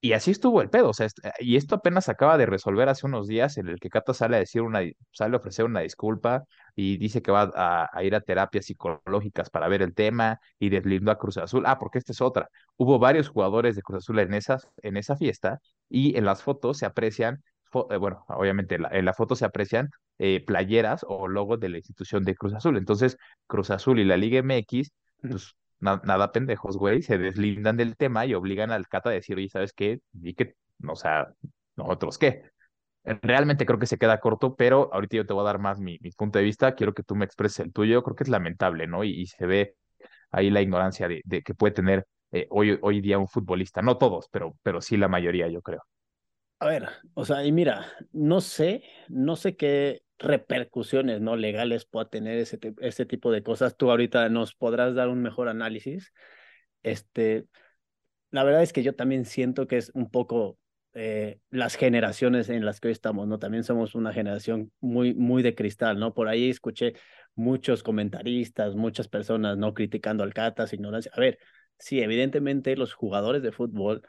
Y 0.00 0.12
así 0.12 0.30
estuvo 0.30 0.62
el 0.62 0.70
pedo, 0.70 0.90
o 0.90 0.92
sea, 0.94 1.08
y 1.40 1.56
esto 1.56 1.74
apenas 1.74 2.08
acaba 2.08 2.38
de 2.38 2.46
resolver 2.46 2.88
hace 2.88 3.06
unos 3.06 3.26
días 3.26 3.58
en 3.58 3.66
el 3.68 3.80
que 3.80 3.90
Cata 3.90 4.14
sale 4.14 4.36
a 4.36 4.38
decir 4.38 4.62
una, 4.62 4.80
sale 5.10 5.34
a 5.34 5.38
ofrecer 5.38 5.64
una 5.64 5.80
disculpa 5.80 6.44
y 6.76 6.98
dice 6.98 7.20
que 7.20 7.32
va 7.32 7.50
a, 7.92 8.04
ir 8.04 8.14
a 8.14 8.20
terapias 8.20 8.66
psicológicas 8.66 9.50
para 9.50 9.66
ver 9.66 9.82
el 9.82 9.94
tema 9.94 10.38
y 10.60 10.68
deslindó 10.68 11.10
a 11.10 11.18
Cruz 11.18 11.38
Azul. 11.38 11.64
Ah, 11.66 11.78
porque 11.80 11.98
esta 11.98 12.12
es 12.12 12.20
otra. 12.20 12.48
Hubo 12.76 13.00
varios 13.00 13.28
jugadores 13.28 13.74
de 13.74 13.82
Cruz 13.82 14.04
Azul 14.04 14.20
en, 14.20 14.34
esas, 14.34 14.68
en 14.82 14.96
esa 14.96 15.16
fiesta 15.16 15.60
y 15.88 16.16
en 16.16 16.24
las 16.24 16.44
fotos 16.44 16.78
se 16.78 16.86
aprecian, 16.86 17.42
eh, 17.90 17.96
bueno, 17.96 18.24
obviamente 18.28 18.76
en 18.76 19.04
la, 19.04 19.14
foto 19.14 19.34
se 19.34 19.44
aprecian 19.46 19.90
eh, 20.18 20.44
playeras 20.46 21.04
o 21.08 21.26
logos 21.26 21.58
de 21.58 21.70
la 21.70 21.78
institución 21.78 22.22
de 22.24 22.36
Cruz 22.36 22.54
Azul. 22.54 22.76
Entonces, 22.76 23.16
Cruz 23.48 23.70
Azul 23.70 23.98
y 23.98 24.04
la 24.04 24.16
Liga 24.16 24.38
MX, 24.44 24.92
pues 25.22 25.56
nada 25.80 26.32
pendejos, 26.32 26.76
güey, 26.76 27.02
se 27.02 27.18
deslindan 27.18 27.76
del 27.76 27.96
tema 27.96 28.26
y 28.26 28.34
obligan 28.34 28.70
al 28.70 28.88
Cata 28.88 29.10
a 29.10 29.12
decir, 29.12 29.36
oye, 29.36 29.48
¿sabes 29.48 29.72
qué? 29.72 30.00
Y 30.22 30.34
que, 30.34 30.54
o 30.86 30.96
sea, 30.96 31.28
nosotros 31.76 32.18
qué. 32.18 32.42
Realmente 33.04 33.64
creo 33.64 33.78
que 33.78 33.86
se 33.86 33.98
queda 33.98 34.20
corto, 34.20 34.54
pero 34.54 34.90
ahorita 34.92 35.16
yo 35.16 35.26
te 35.26 35.32
voy 35.32 35.42
a 35.42 35.46
dar 35.46 35.58
más 35.58 35.80
mi, 35.80 35.98
punto 36.16 36.38
de 36.38 36.44
vista, 36.44 36.74
quiero 36.74 36.94
que 36.94 37.02
tú 37.02 37.14
me 37.14 37.24
expreses 37.24 37.60
el 37.60 37.72
tuyo, 37.72 38.02
creo 38.02 38.16
que 38.16 38.24
es 38.24 38.28
lamentable, 38.28 38.86
¿no? 38.86 39.04
Y, 39.04 39.26
se 39.26 39.46
ve 39.46 39.76
ahí 40.30 40.50
la 40.50 40.60
ignorancia 40.60 41.08
de 41.08 41.42
que 41.42 41.54
puede 41.54 41.72
tener 41.72 42.06
eh, 42.32 42.46
hoy, 42.50 42.78
hoy 42.82 43.00
día 43.00 43.18
un 43.18 43.28
futbolista, 43.28 43.80
no 43.80 43.96
todos, 43.96 44.28
pero, 44.30 44.56
pero 44.62 44.80
sí 44.80 44.96
la 44.96 45.08
mayoría, 45.08 45.48
yo 45.48 45.62
creo. 45.62 45.82
A 46.60 46.66
ver, 46.66 46.88
o 47.14 47.24
sea, 47.24 47.44
y 47.44 47.52
mira, 47.52 47.86
no 48.12 48.40
sé, 48.40 48.82
no 49.08 49.36
sé 49.36 49.56
qué 49.56 50.02
repercusiones 50.18 51.20
no 51.20 51.36
legales 51.36 51.86
pueda 51.86 52.08
tener 52.08 52.38
ese, 52.38 52.58
ese 52.80 53.06
tipo 53.06 53.30
de 53.30 53.42
cosas. 53.42 53.76
Tú 53.76 53.90
ahorita 53.90 54.28
nos 54.28 54.54
podrás 54.54 54.94
dar 54.94 55.08
un 55.08 55.22
mejor 55.22 55.48
análisis. 55.48 56.12
Este, 56.82 57.46
la 58.30 58.44
verdad 58.44 58.62
es 58.62 58.72
que 58.72 58.82
yo 58.82 58.94
también 58.94 59.24
siento 59.24 59.66
que 59.66 59.78
es 59.78 59.90
un 59.94 60.10
poco 60.10 60.58
eh, 60.94 61.38
las 61.50 61.76
generaciones 61.76 62.48
en 62.48 62.64
las 62.64 62.80
que 62.80 62.88
hoy 62.88 62.92
estamos, 62.92 63.28
¿no? 63.28 63.38
También 63.38 63.64
somos 63.64 63.94
una 63.94 64.12
generación 64.12 64.72
muy, 64.80 65.14
muy 65.14 65.42
de 65.42 65.54
cristal, 65.54 65.98
¿no? 65.98 66.14
Por 66.14 66.28
ahí 66.28 66.50
escuché 66.50 66.94
muchos 67.34 67.82
comentaristas, 67.82 68.74
muchas 68.74 69.08
personas, 69.08 69.56
¿no? 69.58 69.74
Criticando 69.74 70.24
al 70.24 70.34
Catas, 70.34 70.72
ignorancia. 70.72 71.12
A 71.14 71.20
ver, 71.20 71.38
sí, 71.78 72.00
evidentemente 72.00 72.76
los 72.76 72.94
jugadores 72.94 73.42
de 73.42 73.52
fútbol 73.52 74.02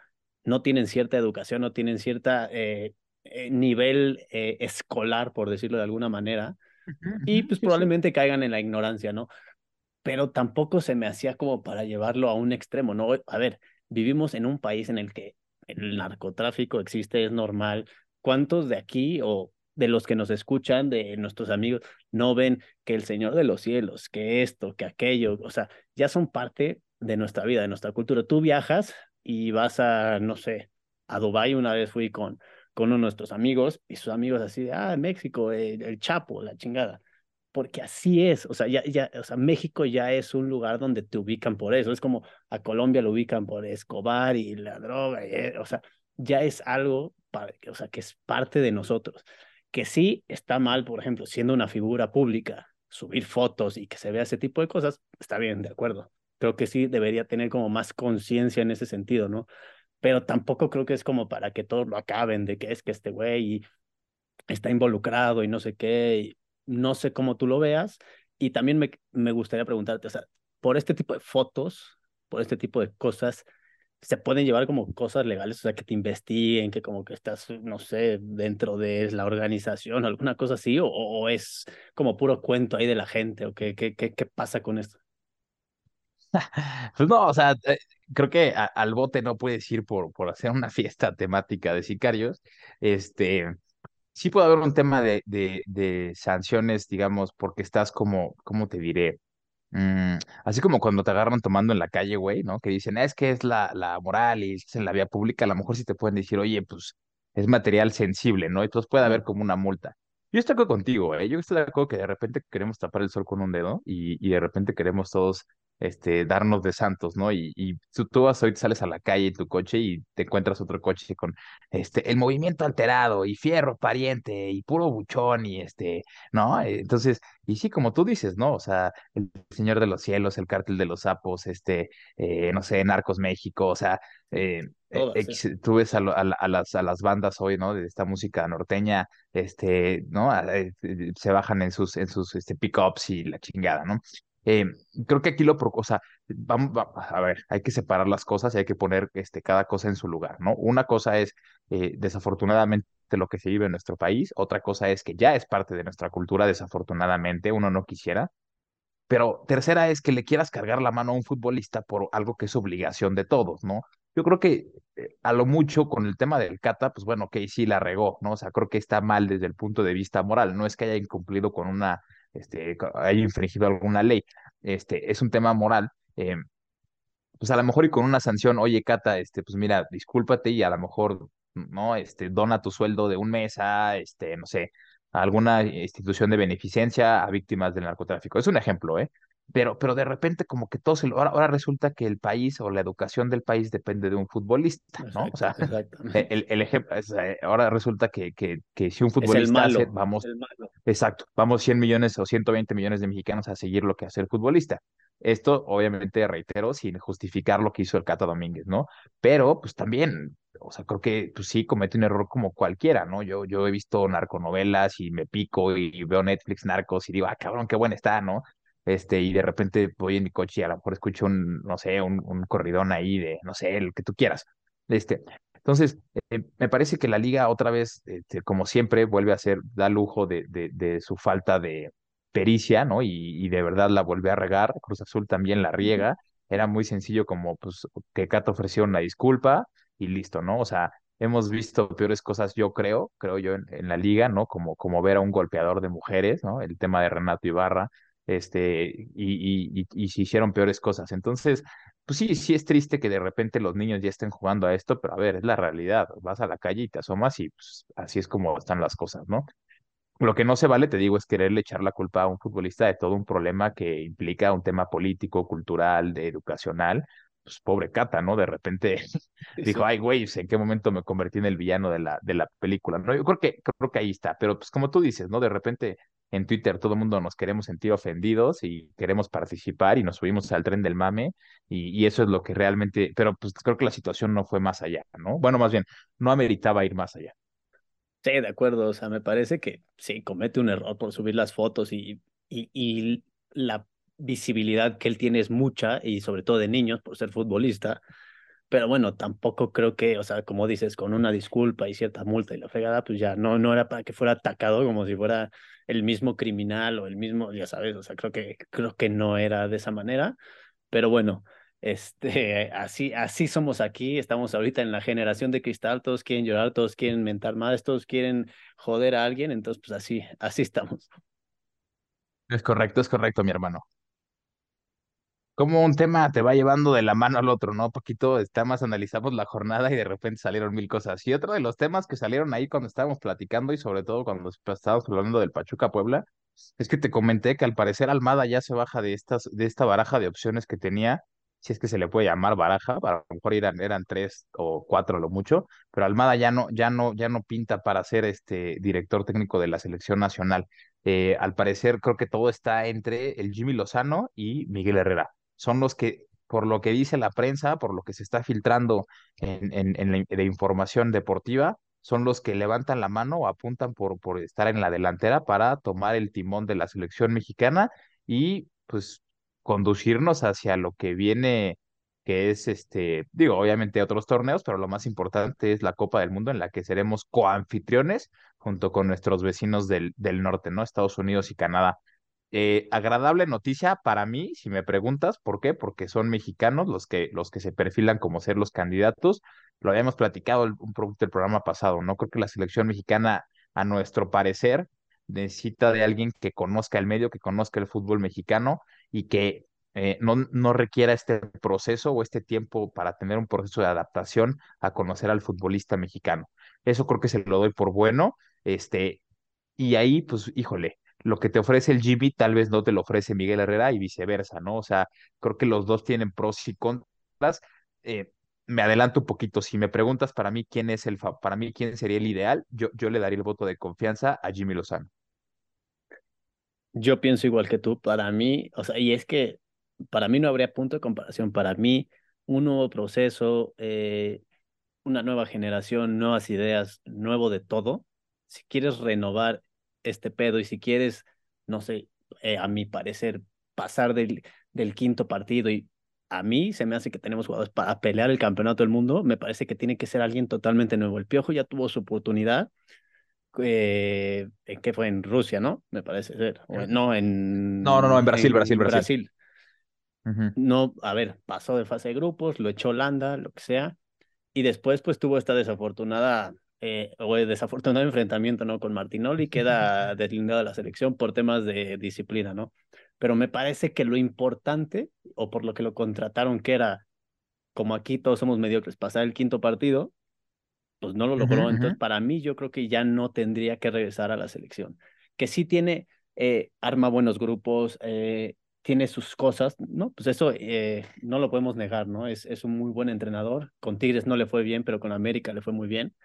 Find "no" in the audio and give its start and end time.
0.43-0.61, 1.61-1.73, 9.13-9.27, 12.95-13.09, 22.11-22.35, 30.19-30.35, 59.27-59.45, 65.47-65.59, 66.65-66.95, 77.49-77.79, 87.09-87.27, 89.21-89.37, 102.43-102.59, 108.49-108.63, 117.15-117.31, 126.31-126.61, 128.37-128.53, 132.53-132.61, 137.57-137.73, 140.09-140.31, 143.85-143.99, 150.39-150.55, 157.71-157.85, 163.63-163.81, 168.21-168.33, 170.57-170.65, 181.53-181.95, 184.37-184.45, 195.13-195.27, 208.67-208.85, 213.05-213.21, 218.21-218.43, 221.63-221.77, 223.43-223.53, 232.85-233.01, 240.41-240.59, 244.29-244.45, 246.43-246.61, 259.27-259.45, 260.45-260.55, 268.21-268.35, 272.99-273.15, 275.29-275.39, 284.33-284.45, 285.17-285.39, 286.17-286.31, 303.35-303.57, 303.57-303.73, 309.09-309.37, 327.73-327.91, 346.51-346.67, 346.89-347.13, 347.27-347.43, 380.71-380.83, 392.01-392.15, 400.21-400.35, 400.51-400.73, 412.69-412.83, 414.59-414.77, 430.39-430.47, 441.67-441.81, 455.59-455.83, 456.87-457.15, 457.81-458.01, 458.01-458.09, 458.09-458.19, 460.55-460.93, 468.65-468.79, 472.53-472.71, 481.15-481.27, 483.03-483.31, 489.79-490.11, 491.21-491.39, 492.07-492.25, 494.27-494.37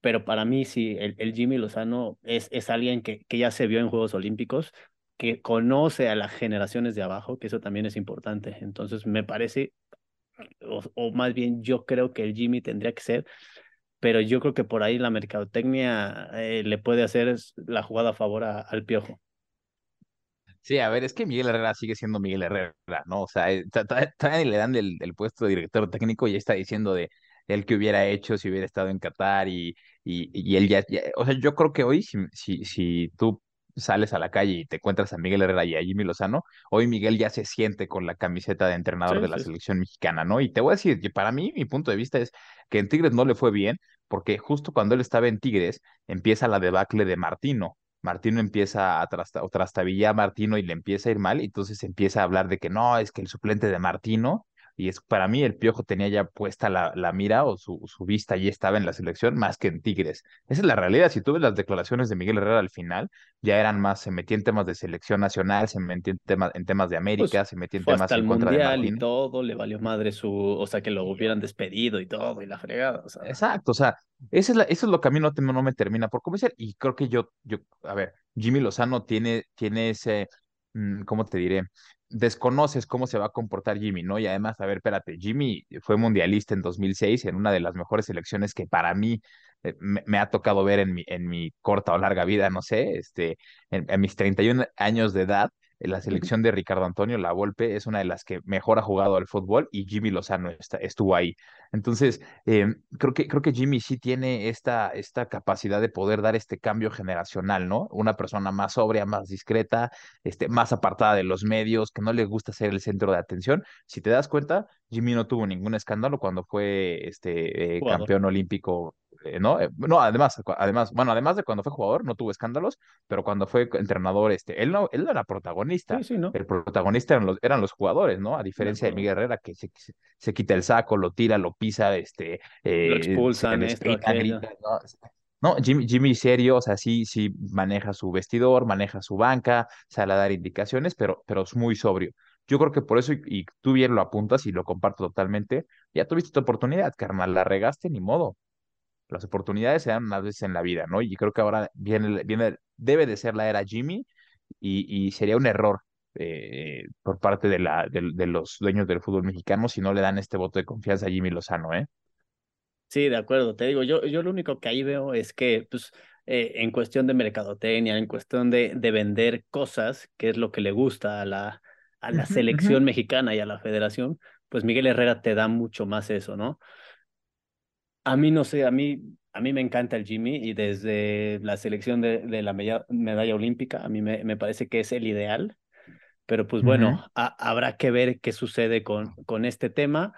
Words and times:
pero 0.00 0.24
para 0.24 0.44
mí 0.44 0.64
sí, 0.64 0.96
el, 0.98 1.14
el 1.18 1.34
Jimmy 1.34 1.58
Lozano 1.58 2.18
es, 2.22 2.48
es 2.50 2.70
alguien 2.70 3.02
que, 3.02 3.24
que, 3.28 3.38
ya 3.38 3.50
se 3.50 3.66
vio 3.66 3.80
en 3.80 3.88
Juegos 3.88 4.14
Olímpicos, 4.14 4.72
que 5.16 5.42
conoce 5.42 6.08
a 6.08 6.14
las 6.14 6.32
generaciones 6.32 6.94
de 6.94 7.02
abajo, 7.02 7.38
que 7.38 7.48
eso 7.48 7.60
también 7.60 7.86
es 7.86 7.96
importante. 7.96 8.56
Entonces, 8.60 9.06
me 9.06 9.24
parece, 9.24 9.72
o, 10.62 10.82
o 10.94 11.12
más 11.12 11.34
bien 11.34 11.62
yo 11.62 11.84
creo 11.84 12.12
que 12.12 12.24
el 12.24 12.34
Jimmy 12.34 12.62
tendría 12.62 12.92
que 12.92 13.02
ser, 13.02 13.26
pero 14.00 14.20
yo 14.20 14.40
creo 14.40 14.54
que 14.54 14.64
por 14.64 14.82
ahí 14.82 14.98
la 14.98 15.10
mercadotecnia 15.10 16.30
eh, 16.34 16.62
le 16.64 16.78
puede 16.78 17.02
hacer 17.02 17.36
la 17.56 17.82
jugada 17.82 18.10
a 18.10 18.14
favor 18.14 18.44
al 18.44 18.84
Piojo. 18.84 19.20
Sí, 20.62 20.78
a 20.78 20.88
ver, 20.90 21.04
es 21.04 21.14
que 21.14 21.26
Miguel 21.26 21.48
Herrera 21.48 21.74
sigue 21.74 21.94
siendo 21.94 22.20
Miguel 22.20 22.42
Herrera, 22.42 22.74
¿no? 23.06 23.22
O 23.22 23.28
sea, 23.28 23.50
eh, 23.52 23.64
todavía 23.70 24.44
le 24.44 24.56
dan 24.56 24.74
el, 24.74 24.98
el, 25.00 25.14
puesto 25.14 25.44
de 25.44 25.50
director 25.50 25.90
técnico 25.90 26.28
y 26.28 26.36
está 26.36 26.54
diciendo 26.54 26.92
de 26.92 27.10
él 27.54 27.64
que 27.66 27.74
hubiera 27.76 28.06
hecho 28.06 28.38
si 28.38 28.48
hubiera 28.50 28.66
estado 28.66 28.88
en 28.88 28.98
Qatar 28.98 29.48
y, 29.48 29.74
y, 30.04 30.30
y 30.32 30.56
él 30.56 30.68
ya, 30.68 30.84
o 31.16 31.24
sea, 31.24 31.34
yo 31.38 31.54
creo 31.54 31.72
que 31.72 31.84
hoy 31.84 32.02
si, 32.02 32.18
si, 32.32 32.64
si 32.64 33.12
tú 33.16 33.42
sales 33.76 34.12
a 34.12 34.18
la 34.18 34.30
calle 34.30 34.52
y 34.52 34.66
te 34.66 34.76
encuentras 34.76 35.12
a 35.12 35.18
Miguel 35.18 35.42
Herrera 35.42 35.64
y 35.64 35.74
a 35.76 35.82
Jimmy 35.82 36.04
Lozano, 36.04 36.44
hoy 36.70 36.86
Miguel 36.86 37.18
ya 37.18 37.30
se 37.30 37.44
siente 37.44 37.88
con 37.88 38.06
la 38.06 38.14
camiseta 38.14 38.66
de 38.68 38.74
entrenador 38.74 39.20
de 39.20 39.28
la 39.28 39.38
selección 39.38 39.78
mexicana, 39.78 40.24
¿no? 40.24 40.40
Y 40.40 40.52
te 40.52 40.60
voy 40.60 40.72
a 40.72 40.76
decir, 40.76 41.00
para 41.12 41.32
mí, 41.32 41.52
mi 41.54 41.64
punto 41.64 41.90
de 41.90 41.96
vista 41.96 42.18
es 42.18 42.32
que 42.68 42.78
en 42.78 42.88
Tigres 42.88 43.12
no 43.12 43.24
le 43.24 43.34
fue 43.34 43.50
bien, 43.50 43.78
porque 44.08 44.38
justo 44.38 44.72
cuando 44.72 44.94
él 44.94 45.00
estaba 45.00 45.28
en 45.28 45.38
Tigres, 45.38 45.80
empieza 46.08 46.48
la 46.48 46.60
debacle 46.60 47.04
de 47.04 47.16
Martino. 47.16 47.76
Martino 48.02 48.40
empieza 48.40 49.00
a 49.02 49.06
trastabillar 49.06 50.10
a 50.10 50.14
Martino 50.14 50.56
y 50.58 50.62
le 50.62 50.72
empieza 50.72 51.08
a 51.08 51.12
ir 51.12 51.18
mal, 51.18 51.40
y 51.40 51.44
entonces 51.44 51.82
empieza 51.82 52.20
a 52.20 52.24
hablar 52.24 52.48
de 52.48 52.58
que 52.58 52.70
no, 52.70 52.98
es 52.98 53.12
que 53.12 53.20
el 53.22 53.28
suplente 53.28 53.68
de 53.68 53.78
Martino 53.78 54.46
y 54.80 54.88
es 54.88 55.00
para 55.00 55.28
mí 55.28 55.42
el 55.42 55.56
Piojo 55.56 55.82
tenía 55.82 56.08
ya 56.08 56.24
puesta 56.24 56.70
la, 56.70 56.92
la 56.94 57.12
mira 57.12 57.44
o 57.44 57.58
su, 57.58 57.82
su 57.86 58.04
vista 58.06 58.34
allí 58.34 58.48
estaba 58.48 58.78
en 58.78 58.86
la 58.86 58.94
selección 58.94 59.36
más 59.36 59.58
que 59.58 59.68
en 59.68 59.82
Tigres. 59.82 60.22
Esa 60.48 60.62
es 60.62 60.66
la 60.66 60.74
realidad. 60.74 61.10
Si 61.10 61.20
tú 61.20 61.34
ves 61.34 61.42
las 61.42 61.54
declaraciones 61.54 62.08
de 62.08 62.16
Miguel 62.16 62.38
Herrera 62.38 62.58
al 62.58 62.70
final, 62.70 63.08
ya 63.42 63.60
eran 63.60 63.78
más, 63.78 64.00
se 64.00 64.10
metía 64.10 64.36
en 64.36 64.42
temas 64.42 64.64
de 64.64 64.74
selección 64.74 65.20
nacional, 65.20 65.68
se 65.68 65.80
metía 65.80 66.12
en 66.12 66.18
temas, 66.24 66.50
en 66.54 66.64
temas 66.64 66.88
de 66.88 66.96
América, 66.96 67.40
pues, 67.40 67.48
se 67.48 67.56
metía 67.56 67.78
en 67.78 67.84
temas 67.84 68.02
hasta 68.02 68.14
en 68.14 68.22
el 68.22 68.28
contra 68.28 68.50
mundial 68.50 68.82
de 68.82 68.88
y 68.88 68.98
todo, 68.98 69.42
le 69.42 69.54
valió 69.54 69.78
madre 69.80 70.12
su, 70.12 70.32
o 70.32 70.66
sea, 70.66 70.80
que 70.80 70.90
lo 70.90 71.04
hubieran 71.04 71.40
despedido 71.40 72.00
y 72.00 72.06
todo, 72.06 72.40
y 72.40 72.46
la 72.46 72.58
fregada. 72.58 73.02
O 73.04 73.08
sea. 73.10 73.22
Exacto, 73.26 73.72
o 73.72 73.74
sea, 73.74 73.96
eso 74.30 74.52
es, 74.52 74.56
la, 74.56 74.64
eso 74.64 74.86
es 74.86 74.90
lo 74.90 75.00
que 75.00 75.08
a 75.08 75.10
mí 75.10 75.20
no, 75.20 75.30
no 75.30 75.62
me 75.62 75.72
termina 75.74 76.08
por 76.08 76.22
convencer. 76.22 76.54
Y 76.56 76.74
creo 76.74 76.96
que 76.96 77.08
yo, 77.08 77.32
yo, 77.42 77.58
a 77.82 77.94
ver, 77.94 78.14
Jimmy 78.34 78.60
Lozano 78.60 79.04
tiene, 79.04 79.44
tiene 79.54 79.90
ese, 79.90 80.28
mm, 80.72 81.02
¿cómo 81.02 81.26
te 81.26 81.38
diré? 81.38 81.64
Desconoces 82.10 82.86
cómo 82.86 83.06
se 83.06 83.18
va 83.18 83.26
a 83.26 83.28
comportar 83.30 83.78
Jimmy, 83.78 84.02
¿no? 84.02 84.18
Y 84.18 84.26
además, 84.26 84.60
a 84.60 84.66
ver, 84.66 84.78
espérate, 84.78 85.16
Jimmy 85.18 85.64
fue 85.82 85.96
mundialista 85.96 86.54
en 86.54 86.62
2006 86.62 87.24
en 87.24 87.36
una 87.36 87.52
de 87.52 87.60
las 87.60 87.74
mejores 87.74 88.06
selecciones 88.06 88.54
que 88.54 88.66
para 88.66 88.94
mí 88.94 89.22
eh, 89.62 89.74
me, 89.80 90.18
ha 90.18 90.30
tocado 90.30 90.64
ver 90.64 90.80
en 90.80 90.94
mi, 90.94 91.04
en 91.06 91.28
mi 91.28 91.52
corta 91.62 91.92
o 91.92 91.98
larga 91.98 92.24
vida, 92.24 92.50
no 92.50 92.62
sé, 92.62 92.92
este, 92.98 93.38
en, 93.70 93.86
en 93.88 94.00
mis 94.00 94.16
31 94.16 94.66
años 94.76 95.12
de 95.12 95.22
edad 95.22 95.50
la 95.80 96.00
selección 96.00 96.42
de 96.42 96.50
Ricardo 96.50 96.84
Antonio 96.84 97.16
La 97.18 97.32
Volpe 97.32 97.74
es 97.74 97.86
una 97.86 97.98
de 97.98 98.04
las 98.04 98.24
que 98.24 98.40
mejor 98.44 98.78
ha 98.78 98.82
jugado 98.82 99.16
al 99.16 99.26
fútbol 99.26 99.68
y 99.72 99.86
Jimmy 99.86 100.10
Lozano 100.10 100.50
está, 100.50 100.76
estuvo 100.76 101.14
ahí. 101.14 101.36
Entonces, 101.72 102.20
eh, 102.46 102.66
creo, 102.98 103.14
que, 103.14 103.28
creo 103.28 103.42
que 103.42 103.52
Jimmy 103.52 103.80
sí 103.80 103.96
tiene 103.98 104.48
esta, 104.48 104.88
esta 104.90 105.26
capacidad 105.28 105.80
de 105.80 105.88
poder 105.88 106.20
dar 106.20 106.36
este 106.36 106.58
cambio 106.58 106.90
generacional, 106.90 107.68
¿no? 107.68 107.88
Una 107.90 108.16
persona 108.16 108.52
más 108.52 108.74
sobria, 108.74 109.06
más 109.06 109.28
discreta, 109.28 109.90
este, 110.24 110.48
más 110.48 110.72
apartada 110.72 111.14
de 111.14 111.24
los 111.24 111.44
medios, 111.44 111.90
que 111.92 112.02
no 112.02 112.12
le 112.12 112.24
gusta 112.24 112.52
ser 112.52 112.70
el 112.70 112.80
centro 112.80 113.12
de 113.12 113.18
atención. 113.18 113.62
Si 113.86 114.00
te 114.00 114.10
das 114.10 114.28
cuenta, 114.28 114.66
Jimmy 114.90 115.14
no 115.14 115.26
tuvo 115.26 115.46
ningún 115.46 115.74
escándalo 115.74 116.18
cuando 116.18 116.44
fue 116.44 117.08
este, 117.08 117.76
eh, 117.76 117.80
campeón 117.86 118.24
olímpico 118.24 118.96
¿no? 119.40 119.60
Eh, 119.60 119.70
no, 119.76 120.00
además, 120.00 120.40
además, 120.56 120.92
bueno, 120.92 121.12
además 121.12 121.36
de 121.36 121.42
cuando 121.42 121.62
fue 121.62 121.72
jugador, 121.72 122.04
no 122.04 122.14
tuvo 122.14 122.30
escándalos, 122.30 122.78
pero 123.06 123.22
cuando 123.22 123.46
fue 123.46 123.68
entrenador, 123.72 124.32
este, 124.32 124.62
él 124.62 124.72
no, 124.72 124.88
él 124.92 125.04
no 125.04 125.10
era 125.10 125.24
protagonista. 125.24 126.00
El 126.32 126.46
protagonista 126.46 127.14
eran 127.14 127.26
los, 127.26 127.38
eran 127.42 127.60
los 127.60 127.72
jugadores, 127.72 128.18
¿no? 128.18 128.36
A 128.36 128.42
diferencia 128.42 128.88
de, 128.88 128.94
Miguel 128.94 129.12
Herrera, 129.12 129.38
que 129.38 129.54
se, 129.54 129.70
se, 130.18 130.34
quita 130.34 130.54
el 130.54 130.62
saco, 130.62 130.96
lo 130.96 131.12
tira, 131.12 131.38
lo 131.38 131.52
pisa, 131.54 131.96
este, 131.96 132.40
eh, 132.62 132.88
lo 132.88 132.96
expulsan, 132.96 133.62
esto, 133.62 133.90
¿no? 135.42 135.56
Jimmy, 135.56 135.86
Jimmy 135.88 136.14
serio, 136.14 136.56
o 136.56 136.62
sea, 136.62 136.76
sí, 136.76 137.04
sí 137.06 137.34
maneja 137.50 137.92
su 137.92 138.10
vestidor, 138.10 138.66
maneja 138.66 139.00
su 139.00 139.16
banca, 139.16 139.68
sale 139.88 140.12
a 140.12 140.16
dar 140.16 140.32
indicaciones, 140.32 140.94
pero, 140.94 141.22
pero 141.26 141.42
es 141.42 141.56
muy 141.56 141.76
sobrio. 141.76 142.12
Yo 142.46 142.58
creo 142.58 142.72
que 142.72 142.82
por 142.82 142.98
eso, 142.98 143.12
y, 143.12 143.22
y, 143.26 143.46
tú 143.60 143.72
bien 143.72 143.94
lo 143.94 144.02
apuntas 144.02 144.44
y 144.46 144.52
lo 144.52 144.64
comparto 144.64 145.06
totalmente, 145.06 145.66
ya 145.94 146.06
tuviste 146.06 146.30
tu 146.30 146.40
oportunidad, 146.40 146.92
carnal, 146.96 147.32
la 147.32 147.44
regaste, 147.44 147.88
ni 147.88 148.00
modo 148.00 148.36
las 149.10 149.24
oportunidades 149.24 149.82
se 149.82 149.90
dan 149.90 150.04
unas 150.04 150.22
veces 150.22 150.42
en 150.42 150.54
la 150.54 150.62
vida, 150.62 150.86
¿no? 150.88 151.02
Y 151.02 151.14
creo 151.16 151.32
que 151.32 151.40
ahora 151.40 151.70
viene, 151.74 152.22
viene 152.24 152.56
debe 152.76 153.06
de 153.06 153.16
ser 153.16 153.34
la 153.34 153.48
era 153.48 153.64
Jimmy 153.64 154.06
y, 154.60 155.06
y 155.06 155.10
sería 155.12 155.36
un 155.36 155.46
error 155.46 155.80
eh, 156.14 156.84
por 157.02 157.20
parte 157.20 157.48
de, 157.48 157.58
la, 157.60 157.86
de, 157.88 158.26
los 158.26 158.56
dueños 158.58 158.86
del 158.88 159.00
fútbol 159.00 159.22
mexicano 159.22 159.68
si 159.68 159.80
no 159.80 159.94
le 159.94 160.00
dan 160.00 160.18
este 160.18 160.36
voto 160.36 160.58
de 160.58 160.64
confianza 160.64 161.06
a 161.06 161.10
Jimmy 161.10 161.30
Lozano, 161.30 161.72
¿eh? 161.72 161.86
Sí, 162.88 163.08
de 163.08 163.16
acuerdo, 163.16 163.54
te 163.54 163.66
digo, 163.66 163.84
yo, 163.84 164.04
yo 164.04 164.22
lo 164.24 164.30
único 164.30 164.58
que 164.58 164.68
ahí 164.68 164.82
veo 164.82 165.14
es 165.14 165.32
que, 165.32 165.68
pues, 165.70 165.92
eh, 166.26 166.54
en 166.56 166.72
cuestión 166.72 167.06
de 167.06 167.14
mercadotecnia, 167.14 167.96
en 167.96 168.08
cuestión 168.08 168.50
de, 168.50 168.72
de 168.74 168.90
vender 168.90 169.44
cosas, 169.50 170.10
que 170.16 170.28
es 170.28 170.36
lo 170.36 170.50
que 170.50 170.60
le 170.60 170.72
gusta 170.72 171.20
a 171.20 171.24
la, 171.24 171.62
a 172.00 172.10
la 172.10 172.26
selección 172.26 172.82
mexicana 172.82 173.34
y 173.34 173.38
a 173.38 173.46
la 173.46 173.60
federación, 173.60 174.18
pues 174.48 174.64
Miguel 174.64 174.88
Herrera 174.88 175.22
te 175.22 175.36
da 175.36 175.46
mucho 175.46 175.86
más 175.86 176.10
eso, 176.10 176.36
¿no? 176.36 176.58
A 178.04 178.16
mí 178.16 178.30
no 178.30 178.44
sé, 178.44 178.64
a 178.64 178.70
mí, 178.70 179.02
a 179.32 179.40
mí 179.40 179.52
me 179.52 179.60
encanta 179.60 179.96
el 179.96 180.04
Jimmy 180.04 180.36
y 180.36 180.54
desde 180.54 181.38
la 181.42 181.56
selección 181.56 182.00
de, 182.00 182.18
de 182.18 182.42
la 182.42 182.52
medalla, 182.52 183.34
olímpica, 183.34 183.78
a 183.84 183.88
mí 183.88 184.02
me, 184.02 184.24
me, 184.24 184.36
parece 184.36 184.68
que 184.68 184.80
es 184.80 184.92
el 184.92 185.06
ideal, 185.06 185.56
pero 186.26 186.46
pues 186.46 186.62
bueno, 186.62 187.04
habrá 187.14 187.76
que 187.76 187.90
ver 187.90 188.20
qué 188.20 188.32
sucede 188.32 188.82
con, 188.82 189.14
con 189.24 189.44
este 189.44 189.70
tema. 189.70 190.12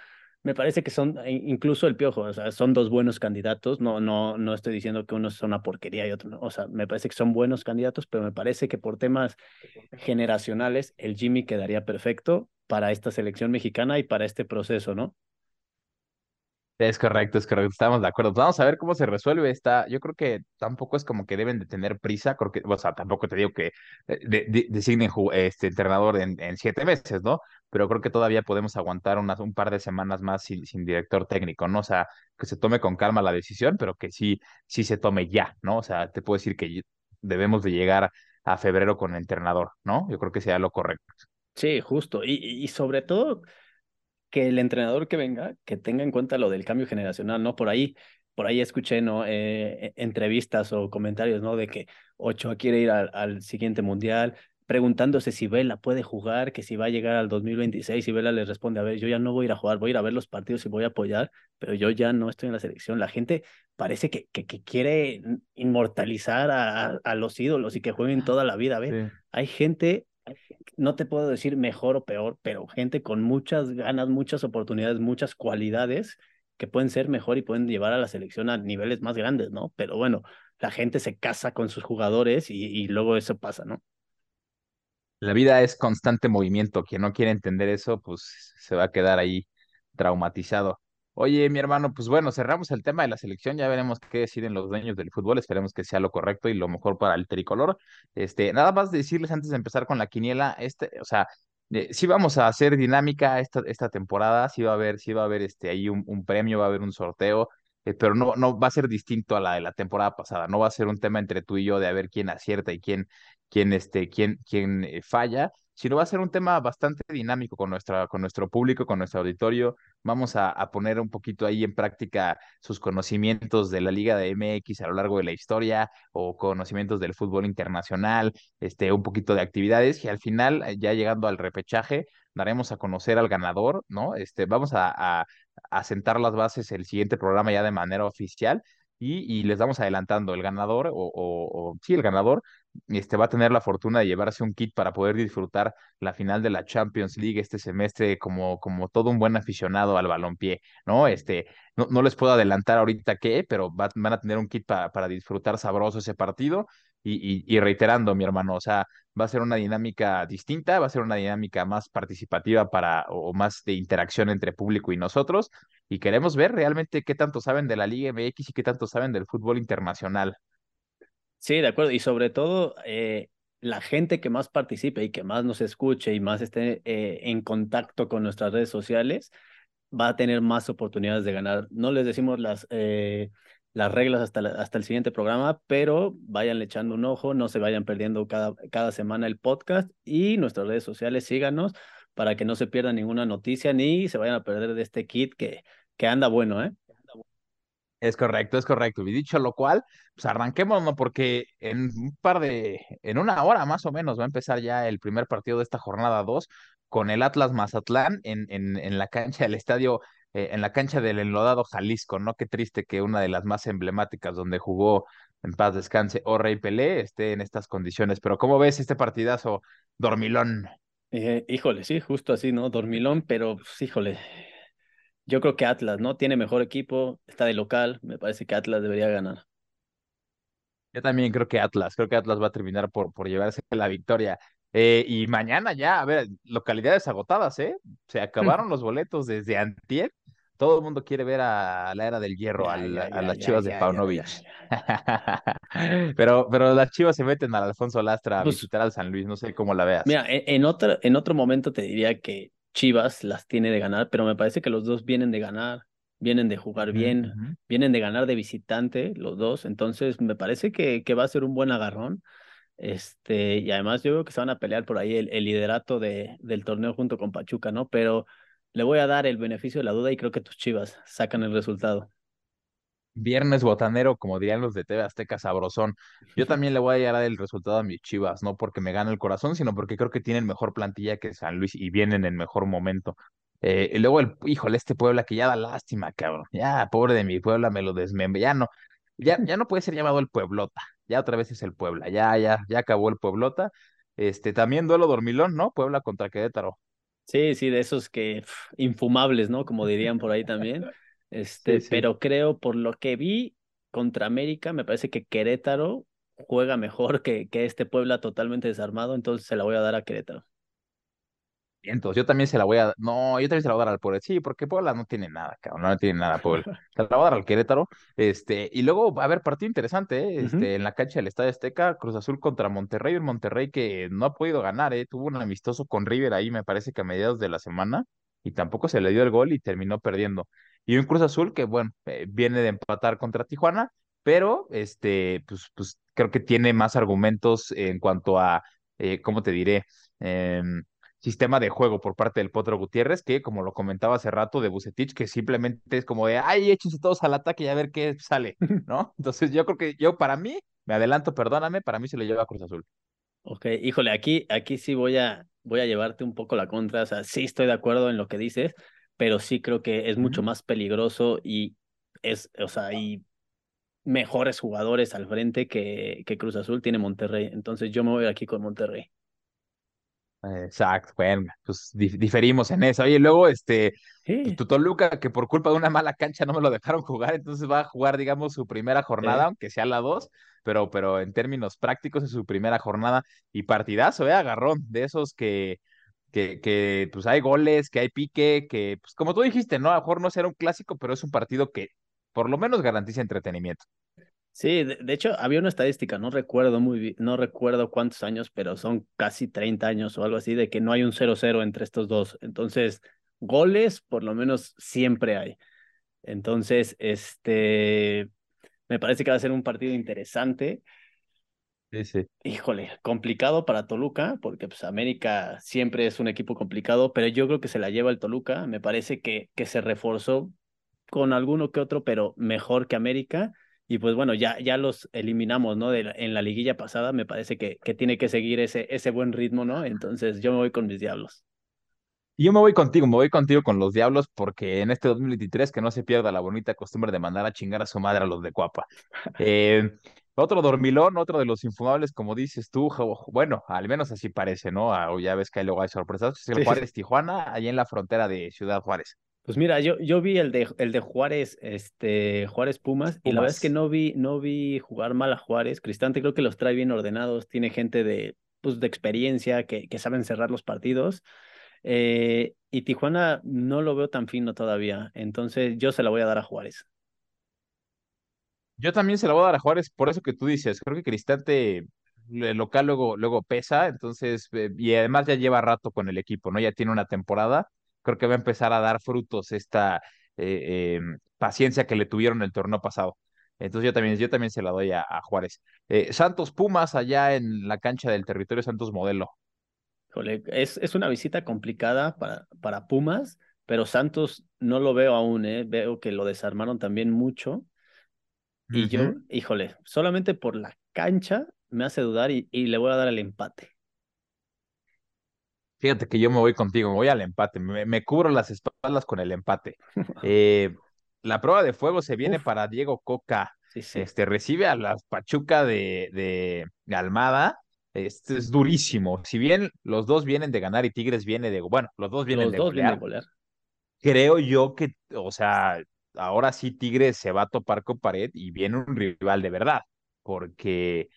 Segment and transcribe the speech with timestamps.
[0.45, 4.37] Me parece que son, incluso el Piojo, o sea, son dos buenos candidatos, no, no,
[4.38, 7.09] no estoy diciendo que uno es una porquería y otro no, o sea, me parece
[7.09, 9.37] que son buenos candidatos, pero me parece que por temas
[9.99, 15.14] generacionales, el Jimmy quedaría perfecto para esta selección mexicana y para este proceso, ¿no?
[16.83, 18.33] Es correcto, es correcto, estamos de acuerdo.
[18.33, 19.87] Vamos a ver cómo se resuelve esta.
[19.87, 23.29] Yo creo que tampoco es como que deben de tener prisa, porque, o sea, tampoco
[23.29, 23.71] te digo que
[24.09, 27.38] eh, designen este entrenador en, en, siete meses, ¿no?
[27.71, 31.68] Pero creo que todavía podemos aguantar un par de semanas más sin, sin, director técnico,
[31.68, 31.79] ¿no?
[31.81, 35.29] O sea, que se tome con calma la decisión, pero que sí, sí se tome
[35.29, 35.79] ya, ¿no?
[35.79, 36.83] O sea, te puedo decir que
[37.21, 38.11] debemos de llegar
[38.42, 40.09] a febrero con el entrenador, ¿no?
[40.11, 41.12] Yo creo que sea lo correcto.
[41.55, 42.25] Sí, justo.
[42.25, 43.42] Y, y sobre todo
[44.33, 47.55] que el entrenador que venga, que tenga en cuenta lo del cambio generacional, ¿no?
[47.55, 47.95] Por ahí,
[48.35, 49.27] por ahí escuché, ¿no?
[49.27, 51.55] Eh, e, entrevistas o comentarios, ¿no?
[51.55, 54.35] De que Ochoa quiere ir al, siguiente mundial,
[54.66, 58.47] preguntándose si Vela puede jugar, que si va a llegar al 2026, y Vela le
[58.47, 60.03] responde, a ver, yo ya no voy a ir a jugar, voy a ir a
[60.03, 62.99] ver los partidos y voy a apoyar, pero yo ya no estoy en la selección.
[62.99, 63.42] La gente
[63.77, 65.21] parece que, que, quiere
[65.55, 68.79] inmortalizar a, a, los ídolos y que jueguen toda la vida.
[68.79, 69.11] ¿ve?
[69.31, 70.07] Hay gente
[70.77, 75.35] no te puedo decir mejor o peor, pero gente con muchas ganas, muchas oportunidades, muchas
[75.35, 76.19] cualidades
[76.57, 79.73] que pueden ser mejor y pueden llevar a la selección a niveles más grandes, ¿no?
[79.77, 80.23] Pero bueno,
[80.61, 83.83] la gente se casa con sus jugadores y, y luego eso pasa, ¿no?
[85.21, 86.85] La vida es constante movimiento.
[86.85, 89.49] Quien no quiere entender eso, pues se va a quedar ahí
[89.97, 90.82] traumatizado.
[91.14, 94.55] Oye, mi hermano, pues bueno, cerramos el tema de la selección, ya veremos qué deciden
[94.55, 97.77] los dueños del fútbol, esperemos que sea lo correcto y lo mejor para el tricolor.
[98.14, 101.29] Este, nada más decirles antes de empezar con la quiniela, este, o sea,
[101.70, 105.22] eh, sí vamos a hacer dinámica esta, esta temporada, sí va a haber, sí va
[105.22, 107.51] a haber este, ahí un, premio, va a haber un sorteo,
[107.85, 110.61] eh, pero no, no va a ser distinto a la de la temporada pasada, no
[110.61, 112.81] va a ser un tema entre tú y yo de a ver quién acierta y
[112.81, 113.07] quién,
[113.51, 117.71] quién, este, quién, quién eh, falla sino va a ser un tema bastante dinámico con,
[117.71, 119.77] nuestra, con nuestro público, con nuestro auditorio.
[120.03, 124.81] Vamos a, poner un poquito ahí en práctica sus conocimientos de la Liga de MX
[124.83, 129.41] a lo largo de la historia o conocimientos del fútbol internacional, este, un poquito de
[129.41, 134.15] actividades y al final, ya llegando al repechaje, daremos a conocer al ganador, ¿no?
[134.15, 135.27] Este, vamos a, a,
[135.71, 138.63] a sentar las bases el siguiente programa ya de manera oficial
[138.99, 142.43] y, y les vamos adelantando el ganador o, o, o, sí, el ganador
[142.89, 146.43] este, va a tener la fortuna de llevarse un kit para poder disfrutar la final
[146.43, 151.07] de la Champions League este semestre como, como todo un buen aficionado al balompié, ¿no?
[151.07, 154.67] Este, no, no les puedo adelantar ahorita qué, pero va, van a tener un kit
[154.67, 156.67] para, para disfrutar sabroso ese partido
[157.03, 158.87] y, y, y, reiterando, mi hermano, o sea,
[159.21, 163.33] va a ser una dinámica distinta, va a ser una dinámica más participativa para, o
[163.35, 165.51] más de interacción entre público y nosotros,
[165.89, 169.13] y queremos ver realmente qué tanto saben de la Liga MX y qué tanto saben
[169.13, 170.37] del fútbol internacional.
[171.42, 171.90] Sí, de acuerdo.
[171.90, 173.28] Y sobre todo, eh,
[173.61, 177.42] la gente que más participe y que más nos escuche y más esté eh, en
[177.42, 179.33] contacto con nuestras redes sociales,
[179.92, 181.66] va a tener más oportunidades de ganar.
[181.70, 183.31] No les decimos las, eh,
[183.72, 187.85] las reglas hasta, hasta el siguiente programa, pero vayan echando un ojo, no se vayan
[187.85, 191.72] perdiendo cada, cada semana el podcast y nuestras redes sociales, síganos
[192.14, 195.35] para que no se pierdan ninguna noticia ni se vayan a perder de este kit
[195.35, 195.64] que,
[195.96, 196.72] que anda bueno, ¿eh?
[198.03, 199.07] Es correcto, es correcto.
[199.07, 199.85] Y dicho lo cual,
[200.17, 200.97] pues arranquemos, ¿no?
[200.97, 204.88] Porque en un par de, en una hora más o menos va a empezar ya
[204.88, 206.49] el primer partido de esta jornada 2
[206.88, 210.01] con el Atlas Mazatlán en, en, en la cancha del estadio,
[210.35, 212.35] eh, en la cancha del enlodado Jalisco, ¿no?
[212.35, 215.07] Qué triste que una de las más emblemáticas donde jugó
[215.45, 218.19] en paz descanse o Rey Pelé esté en estas condiciones.
[218.19, 219.62] Pero ¿cómo ves este partidazo
[219.97, 220.69] dormilón?
[221.12, 222.71] Eh, híjole, sí, justo así, ¿no?
[222.71, 224.19] Dormilón, pero pues, híjole,
[225.27, 226.17] yo creo que Atlas, ¿no?
[226.17, 229.45] Tiene mejor equipo, está de local, me parece que Atlas debería ganar.
[230.93, 233.89] Yo también creo que Atlas, creo que Atlas va a terminar por, por llevarse la
[233.89, 234.39] victoria.
[234.75, 237.77] Eh, y mañana ya, a ver, localidades agotadas, ¿eh?
[238.09, 240.13] Se acabaron los boletos desde antier.
[240.57, 243.23] Todo el mundo quiere ver a la era del hierro, ya, a, la, ya, a,
[243.23, 244.27] las ya, chivas de Paunovic.
[246.17, 249.27] pero, pero las chivas se meten al Alfonso Lastra a pues, visitar al San Luis,
[249.27, 250.07] no sé cómo la veas.
[250.07, 254.09] Mira, en, en, otro, en otro momento te diría que Chivas las tiene de ganar,
[254.11, 255.83] pero me parece que los dos vienen de ganar,
[256.19, 257.57] vienen de jugar bien, uh -huh.
[257.69, 259.65] vienen de ganar de visitante, los dos.
[259.65, 262.23] Entonces, me parece que, que, va a ser un buen agarrón.
[262.79, 266.01] Este, y además yo creo que se van a pelear por ahí el, el liderato
[266.01, 267.89] de, del torneo junto con Pachuca, ¿no?
[267.89, 268.27] Pero
[268.73, 271.43] le voy a dar el beneficio de la duda y creo que tus Chivas sacan
[271.43, 272.11] el resultado.
[273.14, 275.94] Viernes botanero, como dirían los de TV Azteca, sabrosón.
[276.37, 279.11] Yo también le voy a dar el resultado a mis chivas, no porque me gane
[279.11, 282.37] el corazón, sino porque creo que tienen mejor plantilla que San Luis y vienen en
[282.37, 283.16] mejor momento.
[283.61, 286.46] Eh, y luego el, híjole, este Puebla que ya da lástima, cabrón.
[286.53, 288.40] Ya, pobre de mi Puebla, me lo desmembre.
[288.40, 288.66] Ya no,
[289.16, 290.83] ya, ya no puede ser llamado el Pueblota.
[291.07, 292.09] Ya otra vez es el Puebla.
[292.09, 293.70] Ya, ya, ya acabó el Pueblota.
[294.16, 295.70] Este, también duelo dormilón, ¿no?
[295.72, 296.79] Puebla contra Querétaro.
[297.27, 299.64] Sí, sí, de esos que pff, infumables, ¿no?
[299.64, 300.85] Como dirían por ahí también.
[301.33, 301.88] Este, sí, sí.
[301.90, 303.57] pero creo por lo que vi
[303.90, 306.05] contra América, me parece que Querétaro
[306.47, 310.03] juega mejor que, que este Puebla totalmente desarmado, entonces se la voy a dar a
[310.03, 310.45] Querétaro.
[311.85, 313.95] Entonces, yo también se la voy a no, yo también se la voy a dar
[313.95, 316.64] al Puebla, sí, porque Puebla no tiene nada, cabrón, no tiene nada Puebla.
[316.95, 320.18] Se la voy a dar al Querétaro, este, y luego va a haber partido interesante,
[320.21, 320.45] ¿eh?
[320.45, 320.75] este, uh -huh.
[320.77, 324.35] en la cancha del Estadio Azteca, Cruz Azul contra Monterrey, un Monterrey que no ha
[324.35, 325.07] podido ganar, ¿eh?
[325.07, 328.05] tuvo un amistoso con River ahí, me parece que a mediados de la semana,
[328.45, 330.47] y tampoco se le dio el gol y terminó perdiendo.
[330.87, 333.92] Y un Cruz Azul que, bueno, eh, viene de empatar contra Tijuana,
[334.23, 338.62] pero este, pues, pues creo que tiene más argumentos en cuanto a,
[338.99, 339.85] eh, ¿cómo te diré?
[340.21, 340.62] Eh,
[341.23, 344.68] sistema de juego por parte del Potro Gutiérrez, que como lo comentaba hace rato de
[344.68, 348.16] Bucetich, que simplemente es como de, ay, échense todos al ataque y a ver qué
[348.18, 348.57] sale,
[348.88, 349.14] ¿no?
[349.18, 352.42] Entonces yo creo que yo para mí, me adelanto, perdóname, para mí se lo lleva
[352.42, 352.85] a Cruz Azul.
[353.42, 357.07] Ok, híjole, aquí, aquí sí voy a, voy a llevarte un poco la contra, o
[357.07, 358.75] sea, sí estoy de acuerdo en lo que dices,
[359.23, 361.77] pero sí creo que es mucho más peligroso y
[362.23, 363.25] es, o sea, y
[364.03, 367.49] mejores jugadores al frente que, que Cruz Azul tiene Monterrey.
[367.53, 369.13] Entonces yo me voy aquí con Monterrey.
[370.43, 373.05] Exacto, bueno, pues diferimos en eso.
[373.05, 374.57] Oye, luego, este, sí.
[374.57, 377.71] tu Toluca, que por culpa de una mala cancha no me lo dejaron jugar, entonces
[377.71, 379.47] va a jugar, digamos, su primera jornada, sí.
[379.47, 380.31] aunque sea la dos,
[380.65, 384.33] pero, pero en términos prácticos es su primera jornada y partidazo, ¿eh?
[384.33, 385.79] Agarrón, de esos que,
[386.33, 389.90] que, que, pues hay goles, que hay pique, que, pues como tú dijiste, ¿no?
[389.90, 391.90] A lo mejor no será un clásico, pero es un partido que
[392.33, 393.85] por lo menos garantiza entretenimiento.
[394.51, 398.76] Sí, de, de, hecho había una estadística, no recuerdo muy no recuerdo cuántos años, pero
[398.76, 402.09] son casi 30 años o algo así, de que no hay un 0-0 entre estos
[402.09, 402.39] dos.
[402.43, 403.01] Entonces,
[403.41, 405.57] goles por lo menos siempre hay.
[406.22, 408.28] Entonces, este,
[408.89, 410.83] me parece que va a ser un partido interesante.
[411.93, 412.26] Sí, sí.
[412.45, 417.61] Híjole, complicado para Toluca, porque pues América siempre es un equipo complicado, pero yo creo
[417.61, 418.66] que se la lleva el Toluca.
[418.66, 420.51] Me parece que, que se reforzó
[421.11, 423.53] con alguno que otro, pero mejor que América.
[423.88, 425.90] Y pues bueno, ya, ya los eliminamos, ¿no?
[425.90, 429.32] De en la liguilla pasada, me parece que, que tiene que seguir ese, ese buen
[429.32, 429.84] ritmo, ¿no?
[429.84, 431.45] Entonces yo me voy con mis diablos.
[432.36, 435.70] Y yo me voy contigo, me voy contigo con los Diablos porque en este 2023
[435.70, 438.26] que no se pierda la bonita costumbre de mandar a chingar a su madre a
[438.26, 438.86] los de Cuapa.
[439.38, 439.90] Eh,
[440.35, 442.89] otro dormilón, otro de los infumables, como dices tú,
[443.28, 444.95] bueno, al menos así parece, ¿no?
[444.95, 447.87] Ah, o ya ves que luego hay sorpresas, es el Juárez Tijuana, ahí en la
[447.87, 449.18] frontera de Ciudad Juárez.
[449.45, 453.41] Pues mira, yo, yo vi el de, el de Juárez, este, Juárez Pumas, y la
[453.41, 455.80] verdad es que no vi, no vi jugar mal a Juárez.
[455.80, 459.99] Cristante creo que los trae bien ordenados, tiene gente de, pues, de experiencia que, que
[459.99, 461.24] saben cerrar los partidos.
[461.83, 466.26] Eh, y Tijuana no lo veo tan fino todavía, entonces yo se la voy a
[466.26, 466.87] dar a Juárez.
[468.83, 470.97] Yo también se la voy a dar a Juárez, por eso que tú dices, creo
[470.97, 471.87] que Cristante
[472.30, 476.51] el local luego, luego pesa, entonces, eh, y además ya lleva rato con el equipo,
[476.51, 476.61] ¿no?
[476.61, 477.68] Ya tiene una temporada,
[478.03, 480.01] creo que va a empezar a dar frutos esta
[480.37, 483.16] eh, em, paciencia que le tuvieron el torneo pasado.
[483.59, 485.61] Entonces yo también, yo también se la doy a, Juárez.
[486.11, 489.28] Santos Pumas allá en la cancha del territorio Santos Modelo
[490.47, 495.64] es, es una visita complicada para, para Pumas, pero Santos no lo veo aún, ¿eh?
[495.64, 497.64] veo que lo desarmaron también mucho.
[498.69, 502.97] Y yo, híjole, solamente por la cancha me hace dudar y, y, le voy a
[502.97, 503.71] dar el empate.
[505.79, 509.21] Fíjate que yo me voy contigo, me voy al empate, me, cubro las espaldas con
[509.21, 509.77] el empate.
[510.23, 510.75] Eh,
[511.23, 513.57] la prueba de fuego se viene para Diego Coca.
[513.75, 517.63] Este recibe a la Pachuca de, de Almada
[517.95, 519.23] este es durísimo.
[519.25, 522.51] Si bien los dos vienen de ganar y Tigres viene de, bueno, los dos vienen,
[522.51, 523.25] de, dos vienen de golear.
[524.01, 525.83] Creo yo que, o sea,
[526.15, 529.81] ahora sí Tigres se va a topar con pared y viene un rival de verdad,
[530.23, 531.09] porque,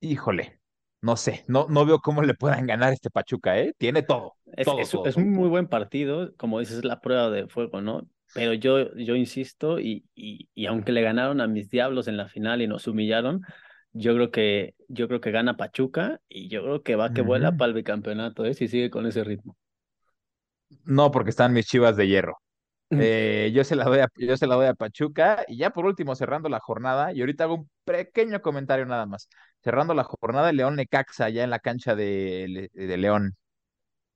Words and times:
híjole, 0.00 0.60
no 1.00 1.16
sé, 1.16 1.44
no, 1.48 1.66
no 1.68 1.84
veo 1.84 2.00
cómo 2.00 2.22
le 2.22 2.34
puedan 2.34 2.66
ganar 2.66 2.92
este 2.92 3.10
Pachuca, 3.10 3.58
¿eh? 3.58 3.74
Tiene 3.76 4.02
todo. 4.02 4.36
Es, 4.56 4.68
es, 5.04 5.16
un 5.16 5.32
muy 5.32 5.48
buen 5.48 5.66
partido, 5.66 6.32
como 6.36 6.60
dices, 6.60 6.78
es 6.78 6.84
la 6.84 7.00
prueba 7.00 7.30
de 7.30 7.48
fuego, 7.48 7.80
¿no? 7.80 8.08
Pero 8.34 8.54
yo, 8.54 8.94
yo 8.94 9.16
insisto, 9.16 9.78
y, 9.78 10.04
y, 10.14 10.48
y 10.54 10.66
aunque 10.66 10.92
le 10.92 11.02
ganaron 11.02 11.40
a 11.40 11.48
mis 11.48 11.68
diablos 11.68 12.08
en 12.08 12.16
la 12.16 12.28
final 12.28 12.62
y 12.62 12.66
nos 12.66 12.86
humillaron, 12.86 13.42
yo 13.92 14.14
creo 14.14 14.30
que, 14.30 14.74
yo 14.88 15.08
creo 15.08 15.20
que 15.20 15.30
gana 15.30 15.56
Pachuca 15.56 16.20
y 16.28 16.48
yo 16.48 16.62
creo 16.62 16.82
que 16.82 16.96
va 16.96 17.12
que 17.12 17.20
vuela 17.20 17.56
para 17.56 17.68
el 17.68 17.74
bicampeonato, 17.74 18.44
¿eh? 18.44 18.54
si 18.54 18.68
sigue 18.68 18.90
con 18.90 19.06
ese 19.06 19.24
ritmo. 19.24 19.56
No, 20.84 21.10
porque 21.10 21.30
están 21.30 21.52
mis 21.52 21.66
chivas 21.66 21.96
de 21.96 22.08
hierro. 22.08 22.38
Eh, 22.98 23.50
yo, 23.54 23.64
se 23.64 23.76
la 23.76 23.84
doy 23.84 24.00
a, 24.00 24.08
yo 24.16 24.36
se 24.36 24.46
la 24.46 24.54
doy 24.54 24.66
a 24.66 24.74
Pachuca 24.74 25.44
y 25.48 25.56
ya 25.56 25.70
por 25.70 25.86
último 25.86 26.14
cerrando 26.14 26.48
la 26.48 26.60
jornada 26.60 27.12
y 27.12 27.20
ahorita 27.20 27.44
hago 27.44 27.54
un 27.54 27.70
pequeño 27.84 28.42
comentario 28.42 28.86
nada 28.86 29.06
más. 29.06 29.28
Cerrando 29.62 29.94
la 29.94 30.04
jornada, 30.04 30.52
León 30.52 30.76
Necaxa 30.76 31.28
ya 31.30 31.44
en 31.44 31.50
la 31.50 31.58
cancha 31.58 31.94
de, 31.94 32.70
de 32.72 32.96
León. 32.96 33.36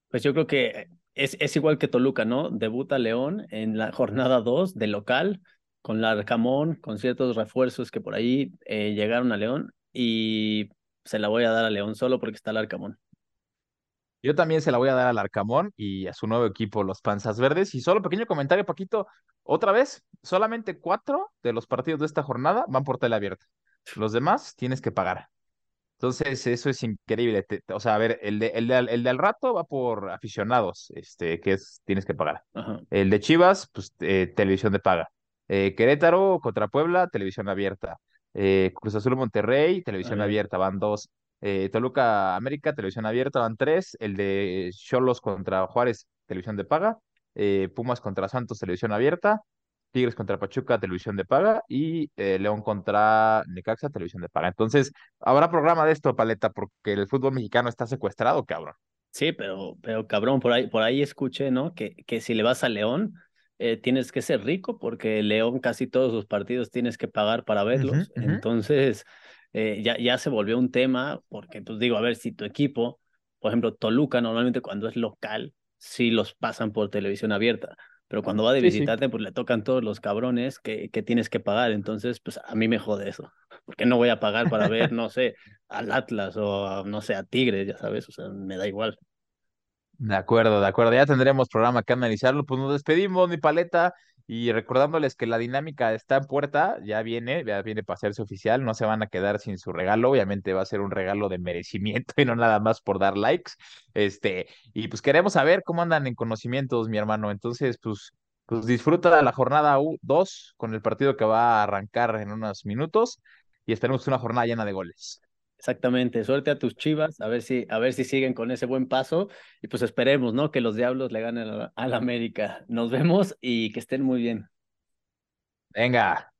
Pues 0.08 0.22
yo 0.22 0.32
creo 0.32 0.46
que 0.46 0.88
es, 1.14 1.36
es 1.40 1.56
igual 1.56 1.78
que 1.78 1.88
Toluca, 1.88 2.24
¿no? 2.24 2.50
Debuta 2.50 2.98
León 2.98 3.46
en 3.50 3.78
la 3.78 3.92
jornada 3.92 4.40
2 4.40 4.74
de 4.74 4.86
local 4.86 5.40
con 5.82 6.00
Larcamón, 6.00 6.74
con 6.76 6.98
ciertos 6.98 7.36
refuerzos 7.36 7.90
que 7.90 8.00
por 8.00 8.14
ahí 8.14 8.52
eh, 8.66 8.94
llegaron 8.94 9.32
a 9.32 9.36
León 9.36 9.72
y 9.92 10.68
se 11.04 11.18
la 11.18 11.28
voy 11.28 11.44
a 11.44 11.50
dar 11.50 11.64
a 11.64 11.70
León 11.70 11.94
solo 11.94 12.18
porque 12.20 12.36
está 12.36 12.52
Larcamón. 12.52 12.98
Yo 14.26 14.34
también 14.34 14.60
se 14.60 14.72
la 14.72 14.78
voy 14.78 14.88
a 14.88 14.94
dar 14.94 15.06
al 15.06 15.18
Arcamón 15.18 15.72
y 15.76 16.08
a 16.08 16.12
su 16.12 16.26
nuevo 16.26 16.46
equipo, 16.46 16.82
los 16.82 17.00
Panzas 17.00 17.38
Verdes. 17.38 17.76
Y 17.76 17.80
solo 17.80 18.02
pequeño 18.02 18.26
comentario, 18.26 18.66
Paquito. 18.66 19.06
Otra 19.44 19.70
vez, 19.70 20.02
solamente 20.20 20.80
cuatro 20.80 21.30
de 21.44 21.52
los 21.52 21.68
partidos 21.68 22.00
de 22.00 22.06
esta 22.06 22.24
jornada 22.24 22.64
van 22.66 22.82
por 22.82 22.98
tele 22.98 23.14
abierta. 23.14 23.46
Los 23.94 24.10
demás 24.10 24.56
tienes 24.56 24.80
que 24.80 24.90
pagar. 24.90 25.28
Entonces, 25.98 26.44
eso 26.48 26.68
es 26.68 26.82
increíble. 26.82 27.46
o 27.72 27.78
sea, 27.78 27.94
a 27.94 27.98
ver, 27.98 28.18
el 28.20 28.40
de, 28.40 28.48
el, 28.48 28.66
de, 28.66 28.78
el 28.78 29.04
de 29.04 29.10
al 29.10 29.18
rato 29.18 29.54
va 29.54 29.62
por 29.62 30.10
aficionados, 30.10 30.90
este, 30.96 31.38
que 31.40 31.52
es, 31.52 31.80
tienes 31.84 32.04
que 32.04 32.14
pagar. 32.14 32.42
El 32.90 33.10
de 33.10 33.20
Chivas, 33.20 33.70
pues, 33.72 33.94
eh, 34.00 34.32
televisión 34.34 34.72
de 34.72 34.80
paga. 34.80 35.08
Eh, 35.46 35.76
Querétaro 35.76 36.40
contra 36.42 36.66
Puebla, 36.66 37.06
televisión 37.10 37.48
abierta. 37.48 37.98
Eh, 38.34 38.72
Cruz 38.74 38.96
Azul 38.96 39.14
Monterrey, 39.14 39.82
televisión 39.82 40.20
abierta, 40.20 40.58
van 40.58 40.80
dos. 40.80 41.10
Eh, 41.48 41.68
Toluca 41.70 42.34
América, 42.34 42.74
televisión 42.74 43.06
abierta, 43.06 43.38
van 43.38 43.56
tres. 43.56 43.96
El 44.00 44.16
de 44.16 44.70
Cholos 44.74 45.20
contra 45.20 45.66
Juárez, 45.68 46.08
televisión 46.26 46.56
de 46.56 46.64
paga. 46.64 46.98
Pumas 47.74 48.00
contra 48.00 48.28
Santos, 48.28 48.58
televisión 48.58 48.92
abierta. 48.92 49.42
Tigres 49.92 50.16
contra 50.16 50.38
Pachuca, 50.38 50.80
televisión 50.80 51.14
de 51.14 51.24
paga. 51.24 51.62
Y 51.68 52.10
León 52.16 52.62
contra 52.62 53.44
Necaxa, 53.46 53.90
televisión 53.90 54.22
de 54.22 54.28
paga. 54.28 54.48
Entonces, 54.48 54.90
habrá 55.20 55.50
programa 55.50 55.86
de 55.86 55.92
esto, 55.92 56.16
Paleta, 56.16 56.50
porque 56.50 56.94
el 56.94 57.06
fútbol 57.06 57.34
mexicano 57.34 57.68
está 57.68 57.86
secuestrado, 57.86 58.44
cabrón. 58.44 58.74
Sí, 59.12 59.32
pero, 59.32 59.76
pero 59.82 60.06
cabrón, 60.06 60.40
por 60.40 60.52
ahí, 60.52 60.66
por 60.66 60.82
ahí 60.82 61.00
escuché, 61.00 61.50
¿no? 61.50 61.74
Que, 61.74 61.94
que 62.06 62.20
si 62.20 62.34
le 62.34 62.42
vas 62.42 62.64
a 62.64 62.68
León, 62.68 63.14
eh, 63.58 63.78
tienes 63.78 64.12
que 64.12 64.20
ser 64.20 64.44
rico 64.44 64.78
porque 64.78 65.22
León 65.22 65.60
casi 65.60 65.86
todos 65.86 66.12
sus 66.12 66.26
partidos 66.26 66.70
tienes 66.70 66.98
que 66.98 67.08
pagar 67.08 67.44
para 67.44 67.64
verlos. 67.64 68.12
Entonces, 68.16 69.04
eh, 69.58 69.80
ya, 69.82 69.96
ya 69.96 70.18
se 70.18 70.28
volvió 70.28 70.58
un 70.58 70.70
tema 70.70 71.22
porque, 71.30 71.62
pues 71.62 71.78
digo, 71.78 71.96
a 71.96 72.02
ver, 72.02 72.16
si 72.16 72.30
tu 72.30 72.44
equipo, 72.44 73.00
por 73.38 73.50
ejemplo, 73.50 73.72
Toluca, 73.72 74.20
normalmente 74.20 74.60
cuando 74.60 74.86
es 74.86 74.96
local, 74.96 75.54
sí 75.78 76.10
los 76.10 76.34
pasan 76.34 76.72
por 76.72 76.90
televisión 76.90 77.32
abierta. 77.32 77.74
Pero 78.06 78.22
cuando 78.22 78.44
va 78.44 78.52
de 78.52 78.60
visitarte, 78.60 79.08
pues 79.08 79.22
le 79.22 79.32
tocan 79.32 79.64
todos 79.64 79.82
los 79.82 79.98
cabrones 79.98 80.58
que, 80.58 80.90
que 80.90 81.02
tienes 81.02 81.30
que 81.30 81.40
pagar. 81.40 81.72
Entonces, 81.72 82.20
pues 82.20 82.38
a 82.44 82.54
mí 82.54 82.68
me 82.68 82.78
jode 82.78 83.08
eso. 83.08 83.32
Porque 83.64 83.86
no 83.86 83.96
voy 83.96 84.10
a 84.10 84.20
pagar 84.20 84.50
para 84.50 84.68
ver, 84.68 84.92
no 84.92 85.08
sé, 85.08 85.36
al 85.68 85.90
Atlas 85.90 86.36
o, 86.36 86.84
no 86.84 87.00
sé, 87.00 87.14
a 87.14 87.22
Tigres, 87.22 87.66
ya 87.66 87.78
sabes, 87.78 88.06
o 88.10 88.12
sea, 88.12 88.28
me 88.28 88.58
da 88.58 88.68
igual. 88.68 88.98
De 89.96 90.16
acuerdo, 90.16 90.60
de 90.60 90.66
acuerdo. 90.66 90.92
Ya 90.92 91.06
tendremos 91.06 91.48
programa 91.48 91.82
que 91.82 91.94
analizarlo. 91.94 92.44
Pues 92.44 92.60
nos 92.60 92.74
despedimos, 92.74 93.26
mi 93.30 93.38
paleta, 93.38 93.94
y 94.26 94.50
recordándoles 94.52 95.14
que 95.14 95.26
la 95.26 95.38
dinámica 95.38 95.94
está 95.94 96.16
en 96.16 96.24
puerta, 96.24 96.78
ya 96.84 97.02
viene, 97.02 97.44
ya 97.44 97.62
viene 97.62 97.84
para 97.84 97.94
hacerse 97.96 98.22
oficial. 98.22 98.64
No 98.64 98.74
se 98.74 98.84
van 98.84 99.02
a 99.02 99.06
quedar 99.06 99.38
sin 99.38 99.58
su 99.58 99.72
regalo. 99.72 100.10
Obviamente 100.10 100.52
va 100.52 100.62
a 100.62 100.66
ser 100.66 100.80
un 100.80 100.90
regalo 100.90 101.28
de 101.28 101.38
merecimiento 101.38 102.14
y 102.20 102.24
no 102.24 102.34
nada 102.36 102.58
más 102.60 102.80
por 102.80 102.98
dar 102.98 103.16
likes. 103.16 103.52
Este, 103.94 104.48
y 104.74 104.88
pues 104.88 105.02
queremos 105.02 105.34
saber 105.34 105.62
cómo 105.64 105.82
andan 105.82 106.06
en 106.06 106.14
conocimientos, 106.14 106.88
mi 106.88 106.98
hermano. 106.98 107.30
Entonces, 107.30 107.78
pues, 107.80 108.12
pues 108.46 108.66
disfruta 108.66 109.22
la 109.22 109.32
jornada 109.32 109.78
2 110.02 110.54
con 110.56 110.74
el 110.74 110.82
partido 110.82 111.16
que 111.16 111.24
va 111.24 111.60
a 111.60 111.62
arrancar 111.64 112.16
en 112.20 112.32
unos 112.32 112.66
minutos 112.66 113.20
y 113.64 113.72
esperemos 113.72 114.06
una 114.08 114.18
jornada 114.18 114.46
llena 114.46 114.64
de 114.64 114.72
goles. 114.72 115.20
Exactamente, 115.66 116.22
suerte 116.22 116.52
a 116.52 116.58
tus 116.60 116.76
chivas, 116.76 117.20
a 117.20 117.26
ver 117.26 117.42
si, 117.42 117.66
a 117.68 117.80
ver 117.80 117.92
si 117.92 118.04
siguen 118.04 118.34
con 118.34 118.52
ese 118.52 118.66
buen 118.66 118.86
paso 118.86 119.28
y 119.60 119.66
pues 119.66 119.82
esperemos, 119.82 120.32
¿no? 120.32 120.52
Que 120.52 120.60
los 120.60 120.76
diablos 120.76 121.10
le 121.10 121.20
ganen 121.20 121.48
a 121.74 121.88
la 121.88 121.96
América. 121.96 122.64
Nos 122.68 122.92
vemos 122.92 123.36
y 123.40 123.72
que 123.72 123.80
estén 123.80 124.02
muy 124.02 124.20
bien. 124.22 124.48
Venga. 125.74 126.32